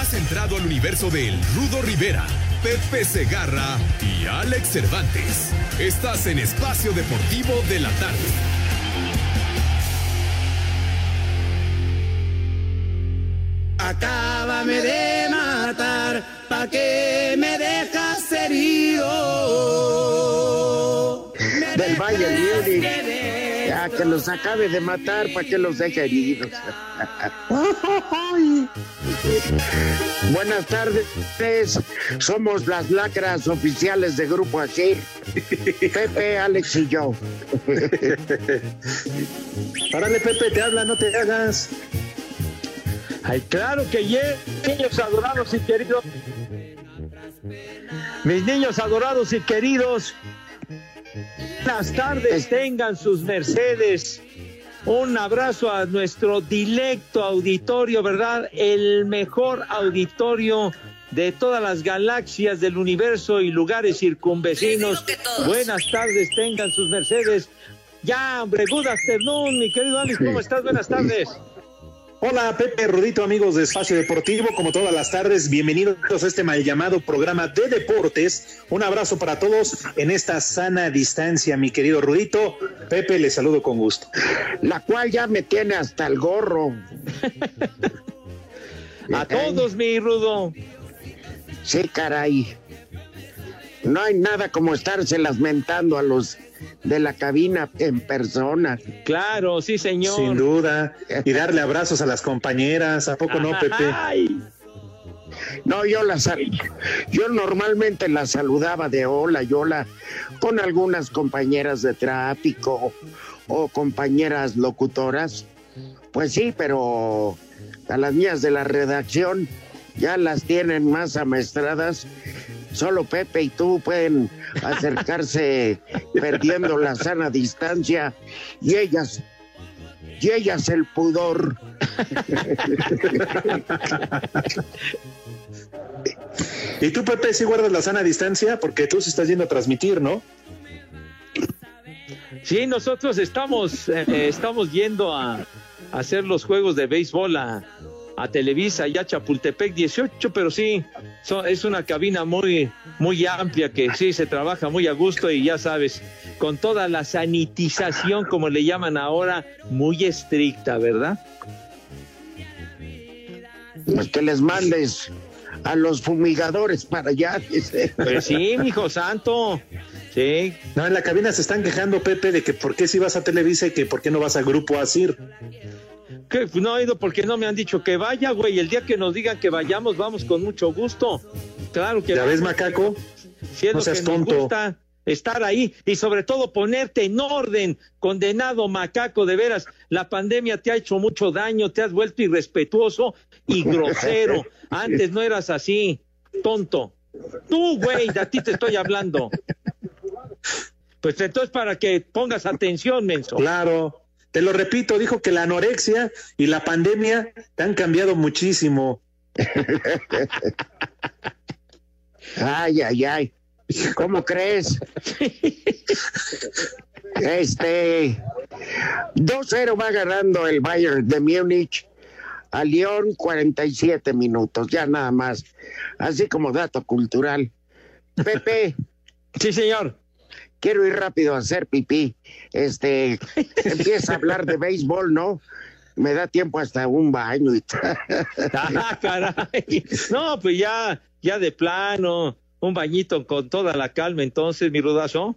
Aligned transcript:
Has 0.00 0.14
entrado 0.14 0.56
al 0.56 0.64
universo 0.64 1.10
de 1.10 1.28
El 1.28 1.38
Rudo 1.54 1.82
Rivera, 1.82 2.24
Pepe 2.62 3.04
Segarra 3.04 3.76
y 4.00 4.24
Alex 4.24 4.68
Cervantes. 4.70 5.50
Estás 5.78 6.26
en 6.26 6.38
Espacio 6.38 6.92
Deportivo 6.92 7.62
de 7.68 7.80
la 7.80 7.90
Tarde. 7.90 8.16
Acábame 13.76 14.80
de 14.80 15.28
matar, 15.30 16.24
pa' 16.48 16.66
que 16.66 17.34
me 17.36 17.58
dejas 17.58 18.32
herido. 18.32 19.04
Del 21.76 21.96
Valle. 21.96 23.19
Ya 23.70 23.88
que 23.88 24.04
los 24.04 24.28
acabe 24.28 24.68
de 24.68 24.80
matar 24.80 25.32
para 25.32 25.48
que 25.48 25.56
los 25.56 25.78
deje 25.78 26.04
heridos. 26.04 26.50
Buenas 30.32 30.66
tardes, 30.66 31.06
somos 32.18 32.66
las 32.66 32.90
lacras 32.90 33.46
oficiales 33.46 34.16
de 34.16 34.26
Grupo 34.26 34.58
Asir. 34.58 34.98
Pepe, 35.78 36.36
Alex 36.36 36.74
y 36.74 36.88
yo. 36.88 37.14
Párale, 39.92 40.18
Pepe, 40.18 40.50
te 40.52 40.62
habla, 40.62 40.84
no 40.84 40.96
te 40.96 41.16
hagas. 41.16 41.68
Ay, 43.22 43.40
claro 43.48 43.88
que 43.88 44.04
yeah, 44.04 44.36
niños 44.66 44.98
adorados 44.98 45.54
y 45.54 45.60
queridos. 45.60 46.04
Mis 48.24 48.44
niños 48.44 48.80
adorados 48.80 49.32
y 49.32 49.38
queridos, 49.38 50.12
buenas 51.64 51.92
tardes, 51.92 52.48
tengan 52.48 52.96
sus 52.96 53.22
mercedes. 53.22 54.22
Un 54.86 55.16
abrazo 55.18 55.70
a 55.70 55.84
nuestro 55.84 56.40
directo 56.40 57.22
auditorio, 57.22 58.02
¿verdad? 58.02 58.48
El 58.52 59.04
mejor 59.04 59.64
auditorio 59.68 60.72
de 61.10 61.32
todas 61.32 61.62
las 61.62 61.82
galaxias 61.82 62.60
del 62.60 62.76
universo 62.76 63.40
y 63.40 63.50
lugares 63.50 63.98
circunvecinos. 63.98 65.04
Buenas 65.46 65.82
tardes, 65.90 66.28
tengan 66.34 66.70
sus 66.70 66.88
mercedes. 66.88 67.48
Ya, 68.02 68.42
hombre, 68.42 68.64
good 68.70 68.86
afternoon, 68.86 69.58
mi 69.58 69.70
querido 69.72 69.98
Alex, 69.98 70.18
¿cómo 70.18 70.40
estás? 70.40 70.62
Buenas 70.62 70.88
tardes. 70.88 71.28
Hola 72.22 72.54
Pepe 72.58 72.86
Rudito, 72.86 73.24
amigos 73.24 73.54
de 73.54 73.62
Espacio 73.62 73.96
Deportivo, 73.96 74.48
como 74.54 74.72
todas 74.72 74.92
las 74.92 75.10
tardes, 75.10 75.48
bienvenidos 75.48 76.22
a 76.22 76.26
este 76.26 76.44
mal 76.44 76.62
llamado 76.62 77.00
programa 77.00 77.48
de 77.48 77.66
deportes. 77.68 78.58
Un 78.68 78.82
abrazo 78.82 79.18
para 79.18 79.38
todos 79.38 79.78
en 79.96 80.10
esta 80.10 80.38
sana 80.42 80.90
distancia, 80.90 81.56
mi 81.56 81.70
querido 81.70 82.02
Rudito. 82.02 82.58
Pepe, 82.90 83.18
le 83.18 83.30
saludo 83.30 83.62
con 83.62 83.78
gusto. 83.78 84.06
La 84.60 84.80
cual 84.80 85.10
ya 85.10 85.26
me 85.28 85.42
tiene 85.42 85.76
hasta 85.76 86.06
el 86.06 86.18
gorro. 86.18 86.74
A 89.14 89.24
todos, 89.24 89.74
mi 89.74 89.98
rudo. 89.98 90.52
Sí, 91.64 91.88
caray. 91.88 92.54
No 93.82 94.02
hay 94.02 94.12
nada 94.12 94.50
como 94.50 94.74
estarse 94.74 95.18
lamentando 95.18 95.96
a 95.96 96.02
los 96.02 96.36
de 96.84 96.98
la 96.98 97.12
cabina 97.14 97.70
en 97.78 98.00
persona. 98.00 98.78
Claro, 99.04 99.60
sí, 99.62 99.78
señor. 99.78 100.16
Sin 100.16 100.36
duda. 100.36 100.94
Y 101.24 101.32
darle 101.32 101.60
abrazos 101.60 102.00
a 102.00 102.06
las 102.06 102.22
compañeras. 102.22 103.08
¿A 103.08 103.16
poco 103.16 103.40
no, 103.40 103.58
Pepe? 103.58 103.84
Ay. 103.92 104.42
No, 105.64 105.84
yo 105.86 106.02
la 106.02 106.18
sal- 106.18 106.50
yo 107.10 107.28
normalmente 107.28 108.08
la 108.08 108.26
saludaba 108.26 108.88
de 108.88 109.06
hola 109.06 109.42
y 109.42 109.52
hola 109.52 109.86
con 110.40 110.58
algunas 110.58 111.08
compañeras 111.10 111.82
de 111.82 111.94
tráfico 111.94 112.92
o 113.46 113.68
compañeras 113.68 114.56
locutoras. 114.56 115.44
Pues 116.12 116.32
sí, 116.32 116.52
pero 116.56 117.38
a 117.88 117.96
las 117.96 118.12
mías 118.12 118.42
de 118.42 118.50
la 118.50 118.64
redacción 118.64 119.48
ya 119.96 120.16
las 120.16 120.42
tienen 120.42 120.90
más 120.90 121.16
amestradas. 121.16 122.06
Solo 122.72 123.04
Pepe 123.04 123.42
y 123.42 123.48
tú 123.48 123.80
pueden 123.80 124.30
acercarse 124.62 125.80
perdiendo 126.14 126.78
la 126.78 126.94
sana 126.94 127.30
distancia 127.30 128.14
y 128.60 128.76
ellas 128.76 129.22
y 130.20 130.30
ellas 130.30 130.68
el 130.68 130.84
pudor. 130.84 131.56
¿Y 136.80 136.90
tú, 136.90 137.04
Pepe, 137.04 137.34
si 137.34 137.44
guardas 137.44 137.72
la 137.72 137.82
sana 137.82 138.02
distancia? 138.02 138.60
Porque 138.60 138.86
tú 138.86 139.00
sí 139.00 139.10
estás 139.10 139.28
yendo 139.28 139.44
a 139.44 139.48
transmitir, 139.48 140.00
¿no? 140.00 140.22
Sí, 142.42 142.66
nosotros 142.66 143.18
estamos, 143.18 143.88
eh, 143.88 144.28
estamos 144.28 144.72
yendo 144.72 145.14
a, 145.14 145.36
a 145.36 145.46
hacer 145.92 146.24
los 146.24 146.44
juegos 146.44 146.74
de 146.76 146.86
béisbol 146.86 147.36
a, 147.36 147.62
a 148.22 148.28
Televisa, 148.28 148.86
ya 148.86 149.04
Chapultepec 149.06 149.72
18, 149.74 150.32
pero 150.32 150.50
sí, 150.50 150.84
so- 151.22 151.44
es 151.46 151.64
una 151.64 151.84
cabina 151.84 152.24
muy, 152.24 152.70
muy 152.98 153.24
amplia 153.26 153.70
que 153.70 153.94
sí 153.94 154.12
se 154.12 154.26
trabaja 154.26 154.68
muy 154.68 154.86
a 154.86 154.92
gusto 154.92 155.30
y 155.30 155.42
ya 155.44 155.56
sabes, 155.58 156.02
con 156.38 156.58
toda 156.58 156.86
la 156.88 157.04
sanitización, 157.04 158.24
como 158.26 158.48
le 158.50 158.64
llaman 158.64 158.96
ahora, 158.96 159.46
muy 159.70 160.04
estricta, 160.04 160.76
¿verdad? 160.78 161.18
Pues 163.94 164.08
que 164.08 164.22
les 164.22 164.40
mandes 164.40 165.10
a 165.64 165.74
los 165.76 166.02
fumigadores 166.02 166.84
para 166.84 167.10
allá. 167.10 167.38
dice. 167.50 167.92
Pues 167.96 168.24
sí, 168.26 168.56
mijo 168.58 168.88
santo, 168.88 169.60
sí, 170.14 170.54
No, 170.74 170.86
en 170.86 170.92
la 170.94 171.02
cabina 171.02 171.32
se 171.32 171.40
están 171.42 171.62
quejando, 171.62 172.02
Pepe, 172.02 172.32
de 172.32 172.42
que 172.42 172.52
por 172.54 172.74
qué 172.76 172.86
si 172.86 172.98
vas 172.98 173.16
a 173.16 173.24
Televisa 173.24 173.66
y 173.66 173.70
que 173.70 173.86
por 173.86 174.02
qué 174.02 174.10
no 174.10 174.20
vas 174.20 174.36
a 174.36 174.42
Grupo 174.42 174.78
Asir. 174.78 175.16
Que 176.30 176.48
no 176.60 176.78
he 176.78 176.84
ido 176.84 176.98
porque 176.98 177.24
no 177.24 177.36
me 177.36 177.46
han 177.46 177.54
dicho 177.54 177.84
que 177.84 177.96
vaya, 177.98 178.30
güey, 178.30 178.58
el 178.58 178.68
día 178.68 178.86
que 178.86 178.96
nos 178.96 179.12
digan 179.12 179.38
que 179.38 179.50
vayamos, 179.50 179.96
vamos 179.98 180.24
con 180.24 180.42
mucho 180.42 180.72
gusto. 180.72 181.20
Claro 181.72 182.02
que 182.02 182.14
¿Ya 182.14 182.24
ves, 182.24 182.40
macaco? 182.40 182.94
Si 183.54 183.66
es 183.66 183.74
No 183.74 183.80
lo 183.80 183.84
seas 183.84 184.00
que 184.00 184.04
nos 184.04 184.14
tonto. 184.16 184.38
gusta 184.38 184.78
estar 185.04 185.42
ahí 185.42 185.74
y 185.84 185.96
sobre 185.96 186.22
todo 186.22 186.52
ponerte 186.52 187.04
en 187.04 187.18
orden, 187.18 187.78
condenado 187.98 188.68
macaco, 188.68 189.26
de 189.26 189.36
veras, 189.36 189.66
la 189.88 190.08
pandemia 190.08 190.58
te 190.62 190.70
ha 190.70 190.76
hecho 190.76 190.98
mucho 190.98 191.32
daño, 191.32 191.72
te 191.72 191.82
has 191.82 191.92
vuelto 191.92 192.22
irrespetuoso 192.22 193.14
y 193.46 193.64
grosero. 193.64 194.44
Antes 194.70 195.10
no 195.10 195.20
eras 195.22 195.50
así, 195.50 196.00
tonto. 196.42 196.94
Tú, 197.48 197.78
güey, 197.80 198.08
de 198.08 198.20
a 198.20 198.30
ti 198.30 198.40
te 198.40 198.52
estoy 198.52 198.76
hablando. 198.76 199.30
Pues 201.00 201.20
entonces 201.20 201.50
para 201.50 201.76
que 201.78 202.00
pongas 202.00 202.46
atención, 202.46 203.04
menso. 203.06 203.36
Claro. 203.36 203.99
Te 204.32 204.42
lo 204.42 204.52
repito, 204.52 204.98
dijo 204.98 205.20
que 205.22 205.32
la 205.32 205.42
anorexia 205.42 206.10
y 206.36 206.46
la 206.46 206.64
pandemia 206.64 207.32
te 207.54 207.62
han 207.62 207.74
cambiado 207.74 208.14
muchísimo. 208.14 209.00
Ay, 212.36 212.80
ay, 212.82 213.04
ay. 213.04 213.32
¿Cómo 213.96 214.24
crees? 214.24 214.78
Este 217.16 218.22
2-0 219.16 219.80
va 219.80 219.90
ganando 219.90 220.46
el 220.46 220.60
Bayern 220.60 221.08
de 221.08 221.18
Múnich 221.18 221.88
a 222.52 222.62
Lyon 222.62 223.14
47 223.14 224.12
minutos, 224.12 224.68
ya 224.68 224.86
nada 224.86 225.10
más. 225.10 225.44
Así 225.98 226.28
como 226.28 226.52
dato 226.52 226.84
cultural. 226.84 227.50
Pepe, 228.14 228.76
Sí, 229.40 229.52
señor. 229.52 229.96
Quiero 230.60 230.86
ir 230.86 230.94
rápido 230.94 231.34
a 231.34 231.38
hacer 231.38 231.66
pipí. 231.66 232.14
Este, 232.52 233.18
empieza 233.64 234.12
a 234.12 234.16
hablar 234.16 234.46
de 234.46 234.56
béisbol, 234.56 235.12
¿no? 235.12 235.40
Me 235.96 236.14
da 236.14 236.26
tiempo 236.28 236.58
hasta 236.58 236.86
un 236.86 237.10
baño 237.12 237.54
y 237.54 237.60
tal. 237.62 237.98
Ah, 238.54 238.98
caray. 239.00 239.84
No, 240.10 240.38
pues 240.38 240.56
ya, 240.56 241.02
ya 241.20 241.38
de 241.38 241.52
plano, 241.52 242.38
un 242.60 242.74
bañito 242.74 243.26
con 243.26 243.50
toda 243.50 243.76
la 243.76 243.92
calma, 243.92 244.22
entonces, 244.22 244.70
mi 244.70 244.80
rudazo. 244.80 245.36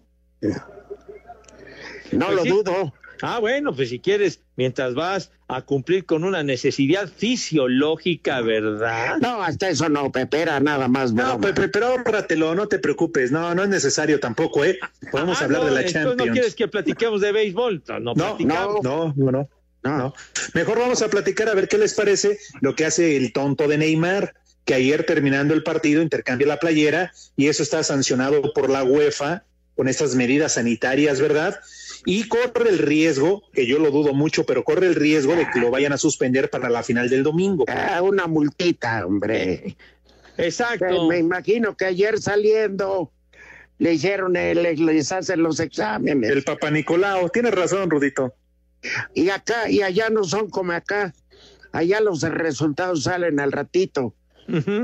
No 2.12 2.26
Pues 2.28 2.36
lo 2.36 2.44
sí. 2.44 2.50
dudo. 2.50 2.94
Ah, 3.26 3.40
bueno, 3.40 3.74
pues 3.74 3.88
si 3.88 4.00
quieres, 4.00 4.42
mientras 4.58 4.96
vas 4.96 5.32
a 5.48 5.62
cumplir 5.62 6.06
con 6.06 6.26
una 6.26 6.44
necesidad 6.44 7.08
fisiológica, 7.08 8.42
¿verdad? 8.42 9.18
No, 9.22 9.42
hasta 9.42 9.70
eso 9.70 9.88
no, 9.88 10.12
Pepe, 10.12 10.42
era 10.42 10.60
nada 10.60 10.88
más. 10.88 11.14
No. 11.14 11.40
Pepe, 11.40 11.70
pero 11.70 11.88
ahórratelo, 11.88 12.54
no 12.54 12.68
te 12.68 12.80
preocupes. 12.80 13.32
No, 13.32 13.56
no 13.56 13.64
es 13.64 13.70
necesario 13.70 14.20
tampoco, 14.20 14.66
¿eh? 14.66 14.78
Podemos 15.12 15.42
Ah, 15.42 15.46
hablar 15.46 15.62
no, 15.62 15.68
de 15.68 15.72
la 15.72 15.86
Champions. 15.86 16.18
no 16.18 16.34
quieres 16.34 16.54
que 16.56 16.68
platiquemos 16.68 17.22
de 17.22 17.32
béisbol. 17.32 17.82
No, 17.88 18.00
no, 18.00 18.14
no, 18.14 18.38
no, 18.40 19.14
no, 19.14 19.14
No. 19.16 19.50
no. 19.84 20.14
Mejor 20.54 20.80
vamos 20.80 21.02
a 21.02 21.08
platicar 21.10 21.48
a 21.48 21.54
ver 21.54 21.68
qué 21.70 21.78
les 21.78 21.94
parece 21.94 22.38
lo 22.60 22.76
que 22.76 22.86
hace 22.86 23.16
el 23.16 23.32
tonto 23.32 23.68
de 23.70 23.78
Neymar, 23.78 24.34
que 24.66 24.74
ayer 24.74 25.06
terminando 25.06 25.54
el 25.54 25.64
partido 25.64 26.02
intercambia 26.02 26.48
la 26.48 26.58
playera 26.60 27.14
y 27.38 27.48
eso 27.48 27.64
está 27.64 27.84
sancionado 27.84 28.54
por 28.54 28.70
la 28.70 28.84
UEFA 28.84 29.44
con 29.76 29.88
estas 29.88 30.14
medidas 30.16 30.54
sanitarias, 30.54 31.20
¿verdad? 31.20 31.60
Y 32.06 32.28
corre 32.28 32.70
el 32.70 32.80
riesgo, 32.80 33.44
que 33.54 33.66
yo 33.66 33.80
lo 33.80 33.92
dudo 33.92 34.14
mucho, 34.14 34.46
pero 34.46 34.64
corre 34.64 34.88
el 34.88 34.96
riesgo 34.96 35.36
de 35.36 35.48
que 35.52 35.60
lo 35.60 35.72
vayan 35.72 35.94
a 35.94 35.98
suspender 35.98 36.50
para 36.50 36.70
la 36.70 36.84
final 36.84 37.10
del 37.10 37.24
domingo. 37.24 37.66
Ah, 37.68 38.02
una 38.02 38.28
multita, 38.28 39.06
hombre. 39.06 39.78
Exacto. 40.38 41.08
Me 41.08 41.20
imagino 41.20 41.78
que 41.78 41.86
ayer 41.86 42.20
saliendo 42.20 43.12
le 43.80 43.94
hicieron, 43.94 44.36
el, 44.36 44.62
les 44.86 45.12
hacen 45.12 45.44
los 45.44 45.60
exámenes. 45.60 46.30
El 46.30 46.44
Papa 46.44 46.72
Nicolau, 46.72 47.30
tienes 47.30 47.54
razón, 47.54 47.90
Rudito. 47.90 48.34
Y 49.14 49.30
acá, 49.30 49.70
y 49.70 49.82
allá 49.82 50.10
no 50.10 50.24
son 50.24 50.50
como 50.50 50.72
acá. 50.74 51.14
Allá 51.72 52.00
los 52.02 52.22
resultados 52.22 53.04
salen 53.04 53.40
al 53.40 53.52
ratito. 53.52 54.14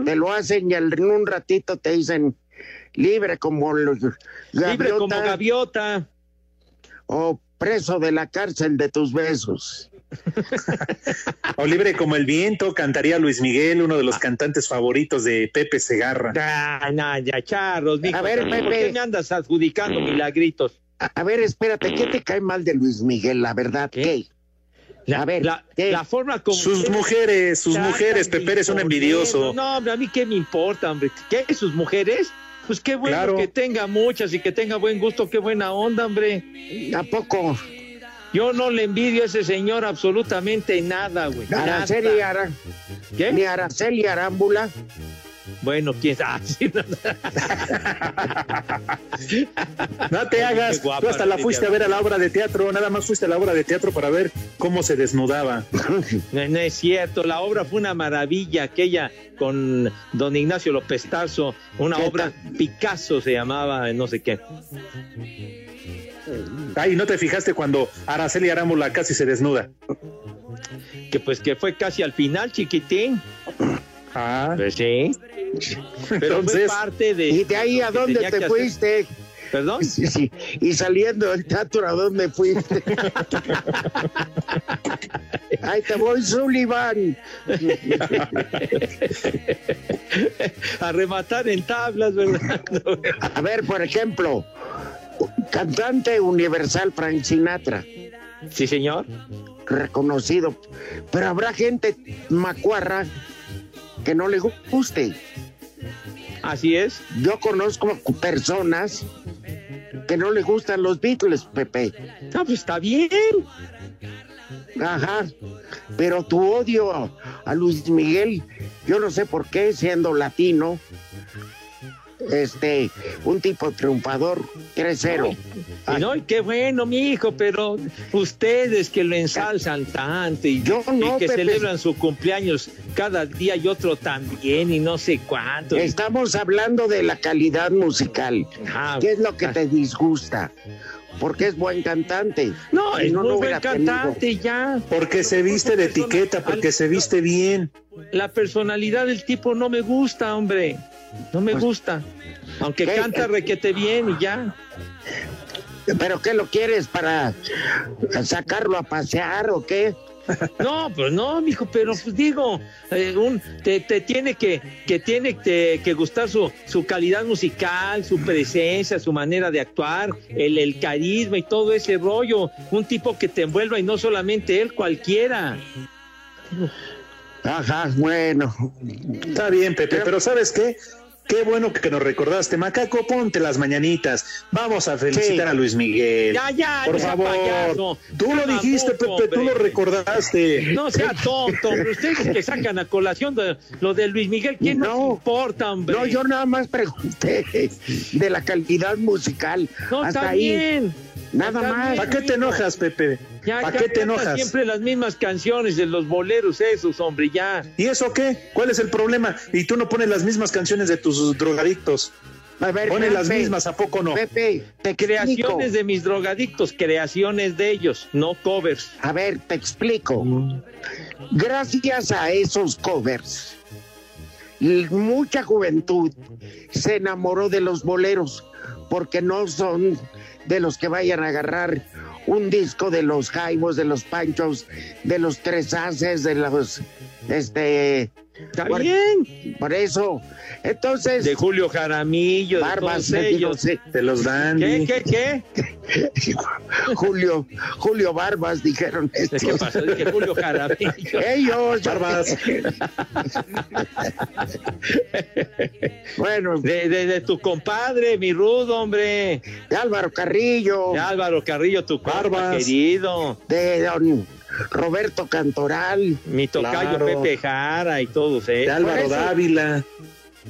Te 0.06 0.16
lo 0.16 0.32
hacen 0.32 0.72
y 0.72 0.74
en 0.74 1.04
un 1.04 1.28
ratito 1.28 1.78
te 1.78 1.92
dicen 1.92 2.36
libre 2.94 3.38
como 3.38 3.74
los 3.74 4.00
Libre 4.54 4.90
como 4.92 5.08
gaviota. 5.08 6.08
O 7.12 7.40
preso 7.58 7.98
de 7.98 8.12
la 8.12 8.28
cárcel 8.28 8.78
de 8.78 8.90
tus 8.90 9.12
besos. 9.14 9.90
o 11.56 11.66
libre 11.66 11.94
como 11.94 12.16
el 12.16 12.26
viento, 12.26 12.76
cantaría 12.76 13.18
Luis 13.18 13.42
Miguel, 13.42 13.82
uno 13.82 13.98
de 13.98 14.04
los 14.04 14.20
cantantes 14.20 14.68
favoritos 14.68 15.24
de 15.24 15.50
Pepe 15.52 15.80
Segarra. 15.80 16.34
Ah, 16.38 16.92
no, 16.94 17.18
ya, 17.18 17.42
charros, 17.42 18.00
A 18.14 18.22
ver, 18.22 18.44
Pepe. 18.44 18.62
¿Por 18.62 18.72
qué 18.72 18.92
me 18.94 19.00
andas 19.00 19.32
adjudicando 19.32 20.00
milagritos? 20.00 20.80
A, 21.00 21.24
ver, 21.24 21.40
espérate, 21.40 21.96
¿qué 21.96 22.06
te 22.08 22.22
cae 22.22 22.42
mal 22.42 22.64
de 22.64 22.76
Luis 22.76 23.02
Miguel, 23.02 23.42
la 23.42 23.56
verdad? 23.56 23.90
¿Qué? 23.90 24.28
a 25.16 25.26
ver, 25.26 25.44
la, 25.44 25.66
la, 25.76 26.04
forma 26.04 26.44
como. 26.44 26.58
Sus 26.58 26.88
mujeres, 26.92 27.60
sus 27.60 27.76
mujeres, 27.78 28.30
Pepe 28.30 28.52
eres 28.52 28.70
un 28.70 28.80
envidioso. 28.80 29.52
No, 29.54 29.78
hombre, 29.78 29.94
a 29.94 29.98
mí 29.98 30.08
qué 30.08 30.28
me 30.28 30.36
importa, 30.36 30.92
hombre. 30.92 31.10
¿Qué? 31.28 31.52
¿Sus 31.56 31.74
mujeres? 31.74 32.32
Pues 32.70 32.82
qué 32.82 32.96
bueno 32.96 33.36
que 33.36 33.48
tenga 33.48 33.88
muchas 33.88 34.32
y 34.32 34.40
que 34.40 34.52
tenga 34.52 34.76
buen 34.76 35.00
gusto, 35.00 35.28
qué 35.28 35.40
buena 35.40 35.74
onda, 35.74 36.06
hombre. 36.06 36.44
¿A 36.96 37.02
poco? 37.02 37.58
Yo 38.32 38.54
no 38.54 38.70
le 38.70 38.84
envidio 38.84 39.24
a 39.24 39.26
ese 39.26 39.44
señor 39.44 39.84
absolutamente 39.84 40.80
nada, 40.80 41.30
güey. 41.30 41.52
Araceli 41.52 42.22
Ara... 42.22 42.52
¿Qué? 43.18 43.34
Ni 43.34 43.44
Araceli 43.44 44.06
Arámbula. 44.06 44.70
Bueno, 45.62 45.94
quién 45.94 46.16
sabe. 46.16 46.44
no 50.12 50.28
te 50.30 50.44
hagas. 50.44 50.82
Tú 50.82 50.92
hasta 51.08 51.26
la 51.26 51.38
fuiste 51.38 51.66
a 51.66 51.70
ver 51.70 51.84
a 51.84 51.88
la 51.88 52.00
obra 52.00 52.18
de 52.18 52.30
teatro. 52.30 52.72
Nada 52.72 52.90
más 52.90 53.06
fuiste 53.06 53.26
a 53.26 53.28
la 53.28 53.38
obra 53.38 53.54
de 53.54 53.64
teatro 53.64 53.92
para 53.92 54.10
ver 54.10 54.32
cómo 54.58 54.84
se 54.84 54.96
desnudaba. 54.96 55.64
No, 56.32 56.60
es 56.60 56.74
cierto. 56.74 57.24
La 57.24 57.42
obra 57.42 57.66
fue 57.66 57.80
una 57.80 57.94
maravilla. 57.94 58.64
Aquella 58.64 59.12
con 59.38 59.92
don 60.14 60.36
Ignacio 60.36 60.72
López 60.72 61.04
Tarso. 61.10 61.56
Una 61.78 61.98
obra 61.98 62.32
Picasso 62.58 63.22
se 63.22 63.34
llamaba, 63.34 63.92
no 63.94 64.08
sé 64.08 64.22
qué. 64.22 64.40
Ay, 66.76 66.96
¿no 66.96 67.06
te 67.06 67.18
fijaste 67.18 67.54
cuando 67.54 67.90
Araceli 68.06 68.50
Arámbula 68.50 68.94
casi 68.94 69.14
se 69.14 69.26
desnuda? 69.26 69.70
Que 71.12 71.20
pues 71.20 71.40
que 71.40 71.56
fue 71.56 71.76
casi 71.76 72.04
al 72.04 72.14
final, 72.14 72.52
chiquitín. 72.52 73.22
Ah. 74.14 74.54
Pues 74.56 74.76
sí. 74.76 75.12
Pero 76.10 76.40
Entonces, 76.40 76.70
parte 76.70 77.14
de. 77.14 77.30
¿Y 77.30 77.44
de 77.44 77.56
ahí 77.56 77.82
a 77.82 77.92
dónde 77.92 78.20
te 78.30 78.48
fuiste? 78.48 79.06
¿Perdón? 79.52 79.84
Sí, 79.84 80.08
sí. 80.08 80.32
Y 80.60 80.74
saliendo 80.74 81.30
del 81.32 81.46
teatro, 81.46 81.88
¿a 81.88 81.92
dónde 81.92 82.30
fuiste? 82.30 82.84
Ahí 85.64 85.82
te 85.82 85.96
voy, 85.96 86.22
Sullivan. 86.22 87.18
a 90.80 90.92
rematar 90.92 91.48
en 91.48 91.64
tablas, 91.64 92.14
¿verdad? 92.14 92.62
a 93.36 93.42
ver, 93.42 93.64
por 93.64 93.82
ejemplo, 93.82 94.46
cantante 95.52 96.20
universal 96.20 96.94
Frank 96.94 97.24
Sinatra. 97.24 97.84
Sí, 98.52 98.68
señor. 98.68 99.08
Reconocido. 99.66 100.56
Pero 101.12 101.28
habrá 101.28 101.54
gente 101.54 101.96
macuarra 102.30 103.06
que 104.04 104.16
no 104.16 104.28
le 104.28 104.40
guste. 104.72 105.16
Así 106.42 106.76
es. 106.76 107.02
Yo 107.22 107.40
conozco 107.40 107.98
personas 108.20 109.04
que 110.08 110.18
no 110.18 110.32
le 110.32 110.42
gustan 110.42 110.84
los 110.84 111.00
Beatles, 111.00 111.44
Pepe. 111.46 111.94
Ah, 112.34 112.44
pues 112.46 112.60
está 112.60 112.80
bien. 112.80 113.10
Ajá. 114.82 115.26
Pero 115.98 116.24
tu 116.24 116.42
odio 116.42 117.12
a 117.46 117.56
Luis 117.56 117.90
Miguel, 117.90 118.44
yo 118.88 119.00
no 119.00 119.12
sé 119.12 119.26
por 119.26 119.48
qué, 119.48 119.74
siendo 119.74 120.14
latino, 120.14 120.80
este, 122.32 122.90
un 123.24 123.40
tipo 123.42 123.72
triunfador, 123.72 124.42
3-0. 124.76 125.36
No, 126.00 126.14
qué 126.26 126.42
bueno, 126.42 126.86
mi 126.86 127.12
hijo, 127.12 127.32
pero 127.32 127.78
ustedes 128.12 128.90
que 128.90 129.04
lo 129.04 129.16
ensalzan 129.16 129.86
tanto 129.86 130.48
y, 130.48 130.62
Yo 130.62 130.84
que 131.18 131.28
celebran 131.28 131.78
su 131.78 131.96
cumpleaños 131.96 132.70
cada 132.94 133.26
día 133.26 133.56
y 133.56 133.68
otro 133.68 133.96
también 133.96 134.72
y 134.72 134.80
no 134.80 134.98
sé 134.98 135.20
cuánto. 135.20 135.78
Estamos 135.78 136.36
hablando 136.36 136.88
de 136.88 137.04
la 137.04 137.16
calidad 137.16 137.72
musical. 137.72 138.46
¿Qué 139.00 139.14
es 139.14 139.20
lo 139.20 139.36
que 139.36 139.48
te 139.48 139.68
disgusta? 139.68 140.52
Porque 141.20 141.48
es 141.48 141.58
buen 141.58 141.82
cantante. 141.84 142.54
No, 142.72 142.98
es 142.98 143.12
muy 143.14 143.34
buen 143.34 143.60
cantante 143.60 144.38
ya. 144.38 144.80
Porque 144.90 145.24
se 145.24 145.42
viste 145.42 145.76
de 145.76 145.86
etiqueta, 145.86 146.44
porque 146.44 146.72
se 146.72 146.88
viste 146.88 147.22
bien. 147.22 147.72
La 148.12 148.30
personalidad 148.30 149.08
del 149.08 149.24
tipo 149.26 149.56
no 149.56 149.70
me 149.70 149.82
gusta, 149.82 150.36
hombre. 150.36 150.78
No 151.34 151.42
me 151.42 151.54
pues, 151.54 151.64
gusta. 151.64 152.02
Aunque 152.60 152.86
canta 152.86 153.28
requete 153.28 153.74
bien 153.74 154.10
y 154.10 154.22
ya. 154.22 154.56
¿Pero 155.98 156.22
qué 156.22 156.34
lo 156.34 156.46
quieres 156.46 156.88
para 156.88 157.34
sacarlo 158.24 158.78
a 158.78 158.84
pasear 158.84 159.50
o 159.50 159.66
qué? 159.66 159.96
No, 160.60 160.92
pues 160.94 161.12
no, 161.12 161.42
mijo, 161.42 161.66
pero 161.72 161.94
pues 161.94 162.16
digo, 162.16 162.60
eh, 162.92 163.16
un, 163.16 163.42
te, 163.64 163.80
tiene 163.80 164.34
que, 164.34 164.62
que 164.86 165.00
tiene 165.00 165.36
que 165.38 165.94
gustar 165.94 166.30
su, 166.30 166.52
su 166.66 166.86
calidad 166.86 167.26
musical, 167.26 168.04
su 168.04 168.20
presencia, 168.20 169.00
su 169.00 169.12
manera 169.12 169.52
de 169.52 169.62
actuar, 169.62 170.10
el, 170.30 170.58
el 170.58 170.80
carisma 170.80 171.38
y 171.38 171.44
todo 171.44 171.74
ese 171.74 171.98
rollo. 171.98 172.50
Un 172.72 172.86
tipo 172.86 173.18
que 173.18 173.28
te 173.28 173.44
envuelva 173.44 173.80
y 173.80 173.84
no 173.84 173.98
solamente 173.98 174.62
él, 174.62 174.74
cualquiera. 174.74 175.58
Ajá, 177.44 177.92
bueno. 177.96 178.54
Está 179.26 179.50
bien, 179.50 179.76
Pepe, 179.76 180.02
pero 180.04 180.20
¿sabes 180.20 180.52
qué? 180.52 180.76
Qué 181.30 181.44
bueno 181.44 181.72
que 181.72 181.92
nos 181.92 182.02
recordaste, 182.02 182.58
Macaco, 182.58 183.06
ponte 183.06 183.40
las 183.40 183.60
mañanitas. 183.60 184.26
Vamos 184.52 184.88
a 184.88 184.98
felicitar 184.98 185.48
a 185.48 185.54
Luis 185.54 185.76
Miguel. 185.76 186.34
Ya, 186.34 186.50
ya, 186.50 186.82
por 186.88 187.00
favor. 187.00 187.78
Tú 188.18 188.34
lo 188.34 188.48
dijiste, 188.48 188.94
Pepe, 188.94 189.28
tú 189.32 189.44
lo 189.44 189.54
recordaste. 189.54 190.74
No 190.74 190.90
sea 190.90 191.14
tonto, 191.14 191.70
hombre. 191.70 191.92
Ustedes 191.92 192.18
que 192.30 192.42
sacan 192.42 192.80
a 192.80 192.86
colación 192.86 193.36
de, 193.36 193.58
lo 193.80 193.94
de 193.94 194.08
Luis 194.08 194.28
Miguel, 194.28 194.58
¿quién 194.58 194.80
no, 194.80 195.12
importa, 195.12 195.72
hombre? 195.72 195.96
No, 195.96 196.08
yo 196.08 196.24
nada 196.24 196.48
más 196.48 196.68
pregunté 196.68 197.46
de 198.12 198.30
la 198.32 198.42
calidad 198.42 198.98
musical. 198.98 199.70
No, 199.92 200.02
Hasta 200.02 200.22
está 200.22 200.30
ahí. 200.32 200.50
bien. 200.50 200.96
Nada 201.32 201.62
más. 201.62 201.96
¿Para 201.96 202.10
qué 202.10 202.22
te 202.24 202.34
enojas, 202.34 202.76
Pepe? 202.76 203.20
¿Para 203.50 203.78
qué 203.78 203.90
te 203.90 204.02
enojas? 204.02 204.36
Siempre 204.36 204.66
las 204.66 204.80
mismas 204.80 205.16
canciones 205.16 205.78
de 205.78 205.86
los 205.86 206.08
boleros 206.08 206.62
esos, 206.62 207.00
hombre, 207.00 207.30
ya. 207.30 207.64
¿Y 207.78 207.86
eso 207.86 208.14
qué? 208.14 208.50
¿Cuál 208.54 208.70
es 208.70 208.80
el 208.80 208.90
problema? 208.90 209.36
Y 209.54 209.66
tú 209.66 209.78
no 209.78 209.88
pones 209.90 210.10
las 210.10 210.24
mismas 210.24 210.52
canciones 210.52 210.88
de 210.88 210.98
tus 210.98 211.38
drogadictos. 211.38 212.12
A 212.62 212.72
ver, 212.72 212.90
Pones 212.90 213.14
las 213.14 213.30
mismas, 213.30 213.68
¿a 213.68 213.76
poco 213.76 214.04
no? 214.04 214.14
Pepe, 214.16 214.66
te 214.82 214.94
creaciones 214.94 215.72
de 215.72 215.86
mis 215.86 216.04
drogadictos, 216.04 216.74
creaciones 216.78 217.56
de 217.56 217.72
ellos, 217.72 218.10
no 218.12 218.34
covers. 218.44 218.92
A 219.02 219.14
ver, 219.14 219.40
te 219.40 219.56
explico. 219.56 220.26
Gracias 221.32 222.12
a 222.12 222.32
esos 222.32 222.76
covers, 222.76 223.56
mucha 224.60 225.42
juventud 225.44 226.12
se 226.72 226.98
enamoró 226.98 227.48
de 227.48 227.62
los 227.62 227.84
boleros 227.84 228.44
porque 228.90 229.22
no 229.22 229.48
son 229.48 229.98
de 230.46 230.60
los 230.60 230.78
que 230.78 230.90
vayan 230.90 231.24
a 231.24 231.28
agarrar 231.28 231.86
un 232.30 232.50
disco 232.52 232.92
de 232.92 233.02
los 233.02 233.32
Jaimos, 233.32 233.76
de 233.76 233.86
los 233.86 234.04
Panchos, 234.04 234.68
de 235.04 235.18
los 235.18 235.40
Tres 235.40 235.74
Haces, 235.74 236.24
de 236.24 236.36
los 236.36 236.82
este 237.28 238.12
Está 238.40 238.66
bien. 238.66 239.58
Por 239.60 239.74
eso. 239.74 240.22
Entonces. 240.64 241.26
De 241.26 241.36
Julio 241.36 241.70
Jaramillo, 241.70 242.62
Barbas, 242.62 243.12
de 243.12 243.30
ellos. 243.30 243.62
De 243.64 244.02
los 244.02 244.24
Dandy. 244.24 244.86
¿Qué, 244.86 245.04
qué, 245.04 245.44
qué? 245.54 246.36
Julio, 246.96 247.46
Julio 247.78 248.14
Barbas, 248.14 248.64
dijeron 248.64 249.12
estos. 249.14 249.42
¿Qué 249.42 249.54
pasó? 249.58 249.82
Dije 249.82 250.12
Julio 250.12 250.36
Jaramillo. 250.36 251.20
Ellos. 251.26 251.84
Barbas. 251.84 252.38
bueno. 256.18 256.60
De, 256.60 256.90
de, 256.90 257.06
de, 257.06 257.22
tu 257.22 257.40
compadre, 257.40 258.18
mi 258.18 258.34
rudo, 258.34 258.78
hombre. 258.82 259.42
De 259.70 259.76
Álvaro 259.76 260.12
Carrillo. 260.12 260.94
De 260.94 261.00
Álvaro 261.00 261.44
Carrillo, 261.44 261.86
tu 261.86 262.00
Barbas. 262.00 262.58
querido. 262.58 263.40
De 263.48 263.82
don 263.84 264.39
Roberto 264.72 265.28
Cantoral. 265.28 266.18
Mi 266.26 266.48
tocayo 266.48 266.98
Claro. 266.98 267.06
Pepe 267.06 267.38
Jara 267.38 268.02
y 268.02 268.08
todos, 268.08 268.48
¿eh? 268.50 268.54
De 268.66 268.72
Álvaro 268.72 269.02
eso- 269.02 269.10
Dávila. 269.10 269.84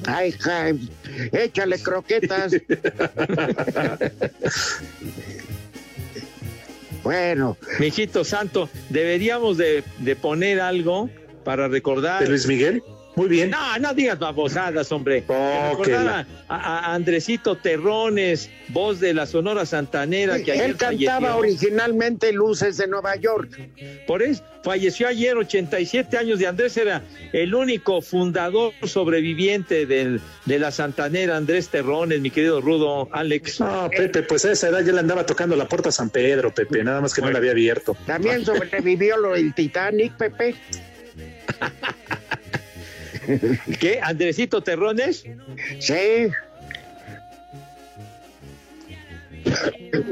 Ay, 0.06 0.32
Jaime, 0.32 0.80
échale 1.32 1.78
croquetas. 1.82 2.52
bueno, 7.02 7.56
Mijito 7.78 8.24
santo, 8.24 8.68
deberíamos 8.88 9.56
de, 9.56 9.82
de 9.98 10.16
poner 10.16 10.60
algo 10.60 11.10
para 11.44 11.68
recordar. 11.68 12.22
De 12.22 12.28
Luis 12.28 12.46
Miguel. 12.46 12.82
Muy 13.16 13.28
bien. 13.28 13.50
No, 13.50 13.78
no 13.78 13.92
digas 13.92 14.18
babosadas, 14.18 14.90
hombre. 14.92 15.24
Oh, 15.26 15.70
Recordar 15.72 16.26
a, 16.48 16.54
a- 16.54 16.78
a 16.90 16.94
Andresito 16.94 17.56
Terrones, 17.56 18.48
voz 18.68 19.00
de 19.00 19.12
la 19.12 19.26
Sonora 19.26 19.66
Santanera, 19.66 20.40
que 20.42 20.52
ayer 20.52 20.64
él 20.70 20.76
cantaba 20.76 21.32
falleció. 21.32 21.36
originalmente 21.38 22.32
Luces 22.32 22.76
de 22.76 22.86
Nueva 22.86 23.16
York. 23.16 23.58
Por 24.06 24.22
eso, 24.22 24.44
falleció 24.62 25.08
ayer, 25.08 25.36
87 25.36 26.16
años 26.18 26.38
de 26.38 26.46
Andrés, 26.46 26.76
era 26.76 27.02
el 27.32 27.52
único 27.54 28.00
fundador 28.00 28.72
sobreviviente 28.84 29.86
del, 29.86 30.20
de 30.46 30.58
la 30.60 30.70
Santanera, 30.70 31.36
Andrés 31.36 31.68
Terrones, 31.68 32.20
mi 32.20 32.30
querido 32.30 32.60
Rudo, 32.60 33.08
Alex. 33.12 33.58
No, 33.60 33.90
Pepe, 33.90 34.22
pues 34.22 34.44
a 34.44 34.52
esa 34.52 34.68
edad 34.68 34.82
ya 34.84 34.92
le 34.92 35.00
andaba 35.00 35.26
tocando 35.26 35.56
la 35.56 35.66
puerta 35.66 35.88
a 35.88 35.92
San 35.92 36.10
Pedro, 36.10 36.54
Pepe, 36.54 36.84
nada 36.84 37.00
más 37.00 37.12
que 37.12 37.20
no 37.22 37.30
la 37.30 37.38
había 37.38 37.50
abierto. 37.50 37.96
También 38.06 38.44
sobrevivió 38.44 39.16
lo 39.16 39.32
del 39.32 39.52
Titanic, 39.52 40.16
Pepe. 40.16 40.54
¿Qué? 43.78 44.00
¿Andresito 44.02 44.62
Terrones? 44.62 45.24
Sí, 45.78 46.28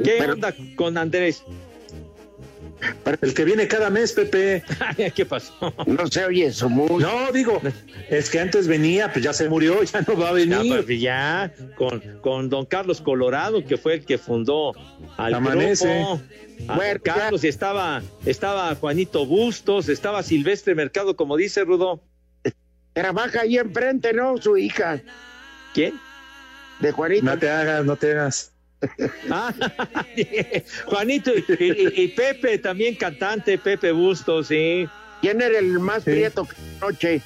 ¿Qué 0.05 0.17
Pero- 0.19 0.33
onda 0.35 0.55
con 0.77 0.97
Andrés? 0.99 1.43
El 3.23 3.35
que 3.35 3.45
viene 3.45 3.67
cada 3.67 3.91
mes, 3.91 4.13
Pepe. 4.13 4.63
¿Qué 5.17 5.27
pasó? 5.27 5.53
no 5.87 6.07
se 6.07 6.25
oye 6.25 6.53
su 6.53 6.71
música. 6.71 7.11
No, 7.11 7.33
digo, 7.33 7.61
es 8.09 8.31
que 8.31 8.39
antes 8.39 8.69
venía, 8.69 9.13
pues 9.13 9.25
ya 9.25 9.33
se 9.33 9.49
murió, 9.49 9.83
ya 9.93 10.01
no 10.03 10.17
va 10.17 10.29
a 10.29 10.39
Ya, 10.39 10.59
venir. 10.59 10.85
pues, 10.87 11.01
ya, 11.01 11.53
con, 11.77 12.01
con 12.21 12.49
don 12.49 12.67
Carlos 12.67 13.01
Colorado, 13.01 13.65
que 13.65 13.77
fue 13.77 13.95
el 13.95 14.05
que 14.05 14.17
fundó 14.17 14.75
al 15.17 15.35
Amanece. 15.35 15.89
grupo. 15.89 16.21
A 16.69 16.77
Bueno, 16.77 16.93
don 16.93 17.01
Carlos, 17.15 17.43
y 17.45 17.49
estaba, 17.49 18.01
estaba 18.25 18.73
Juanito 18.77 19.27
Bustos, 19.27 19.89
estaba 19.89 20.23
Silvestre 20.23 20.75
Mercado, 20.77 21.17
como 21.17 21.37
dice 21.37 21.65
Rudo. 21.65 22.01
Trabaja 22.93 23.43
ahí 23.43 23.59
enfrente, 23.59 24.13
¿no? 24.13 24.37
Su 24.39 24.57
hija, 24.57 25.01
¿Quién? 25.75 25.95
de 26.81 26.93
Juanito. 26.93 27.25
No 27.25 27.39
te 27.39 27.49
hagas, 27.51 27.85
no 27.85 27.97
te 27.97 28.13
hagas. 28.13 28.53
Ah, 29.31 29.53
Juanito 30.87 31.33
y, 31.35 31.45
y- 31.59 31.93
y 32.05 32.09
Pepe, 32.09 32.59
también 32.59 32.95
cantante, 32.95 33.59
Pepe 33.59 33.91
Bustos, 33.93 34.47
sí. 34.49 34.89
¿Quién 35.21 35.43
era 35.43 35.59
el 35.59 35.81
más 35.81 36.05
Sí. 36.05 36.11
prieto 36.13 36.45
que 36.47 36.55
anoche? 36.81 37.21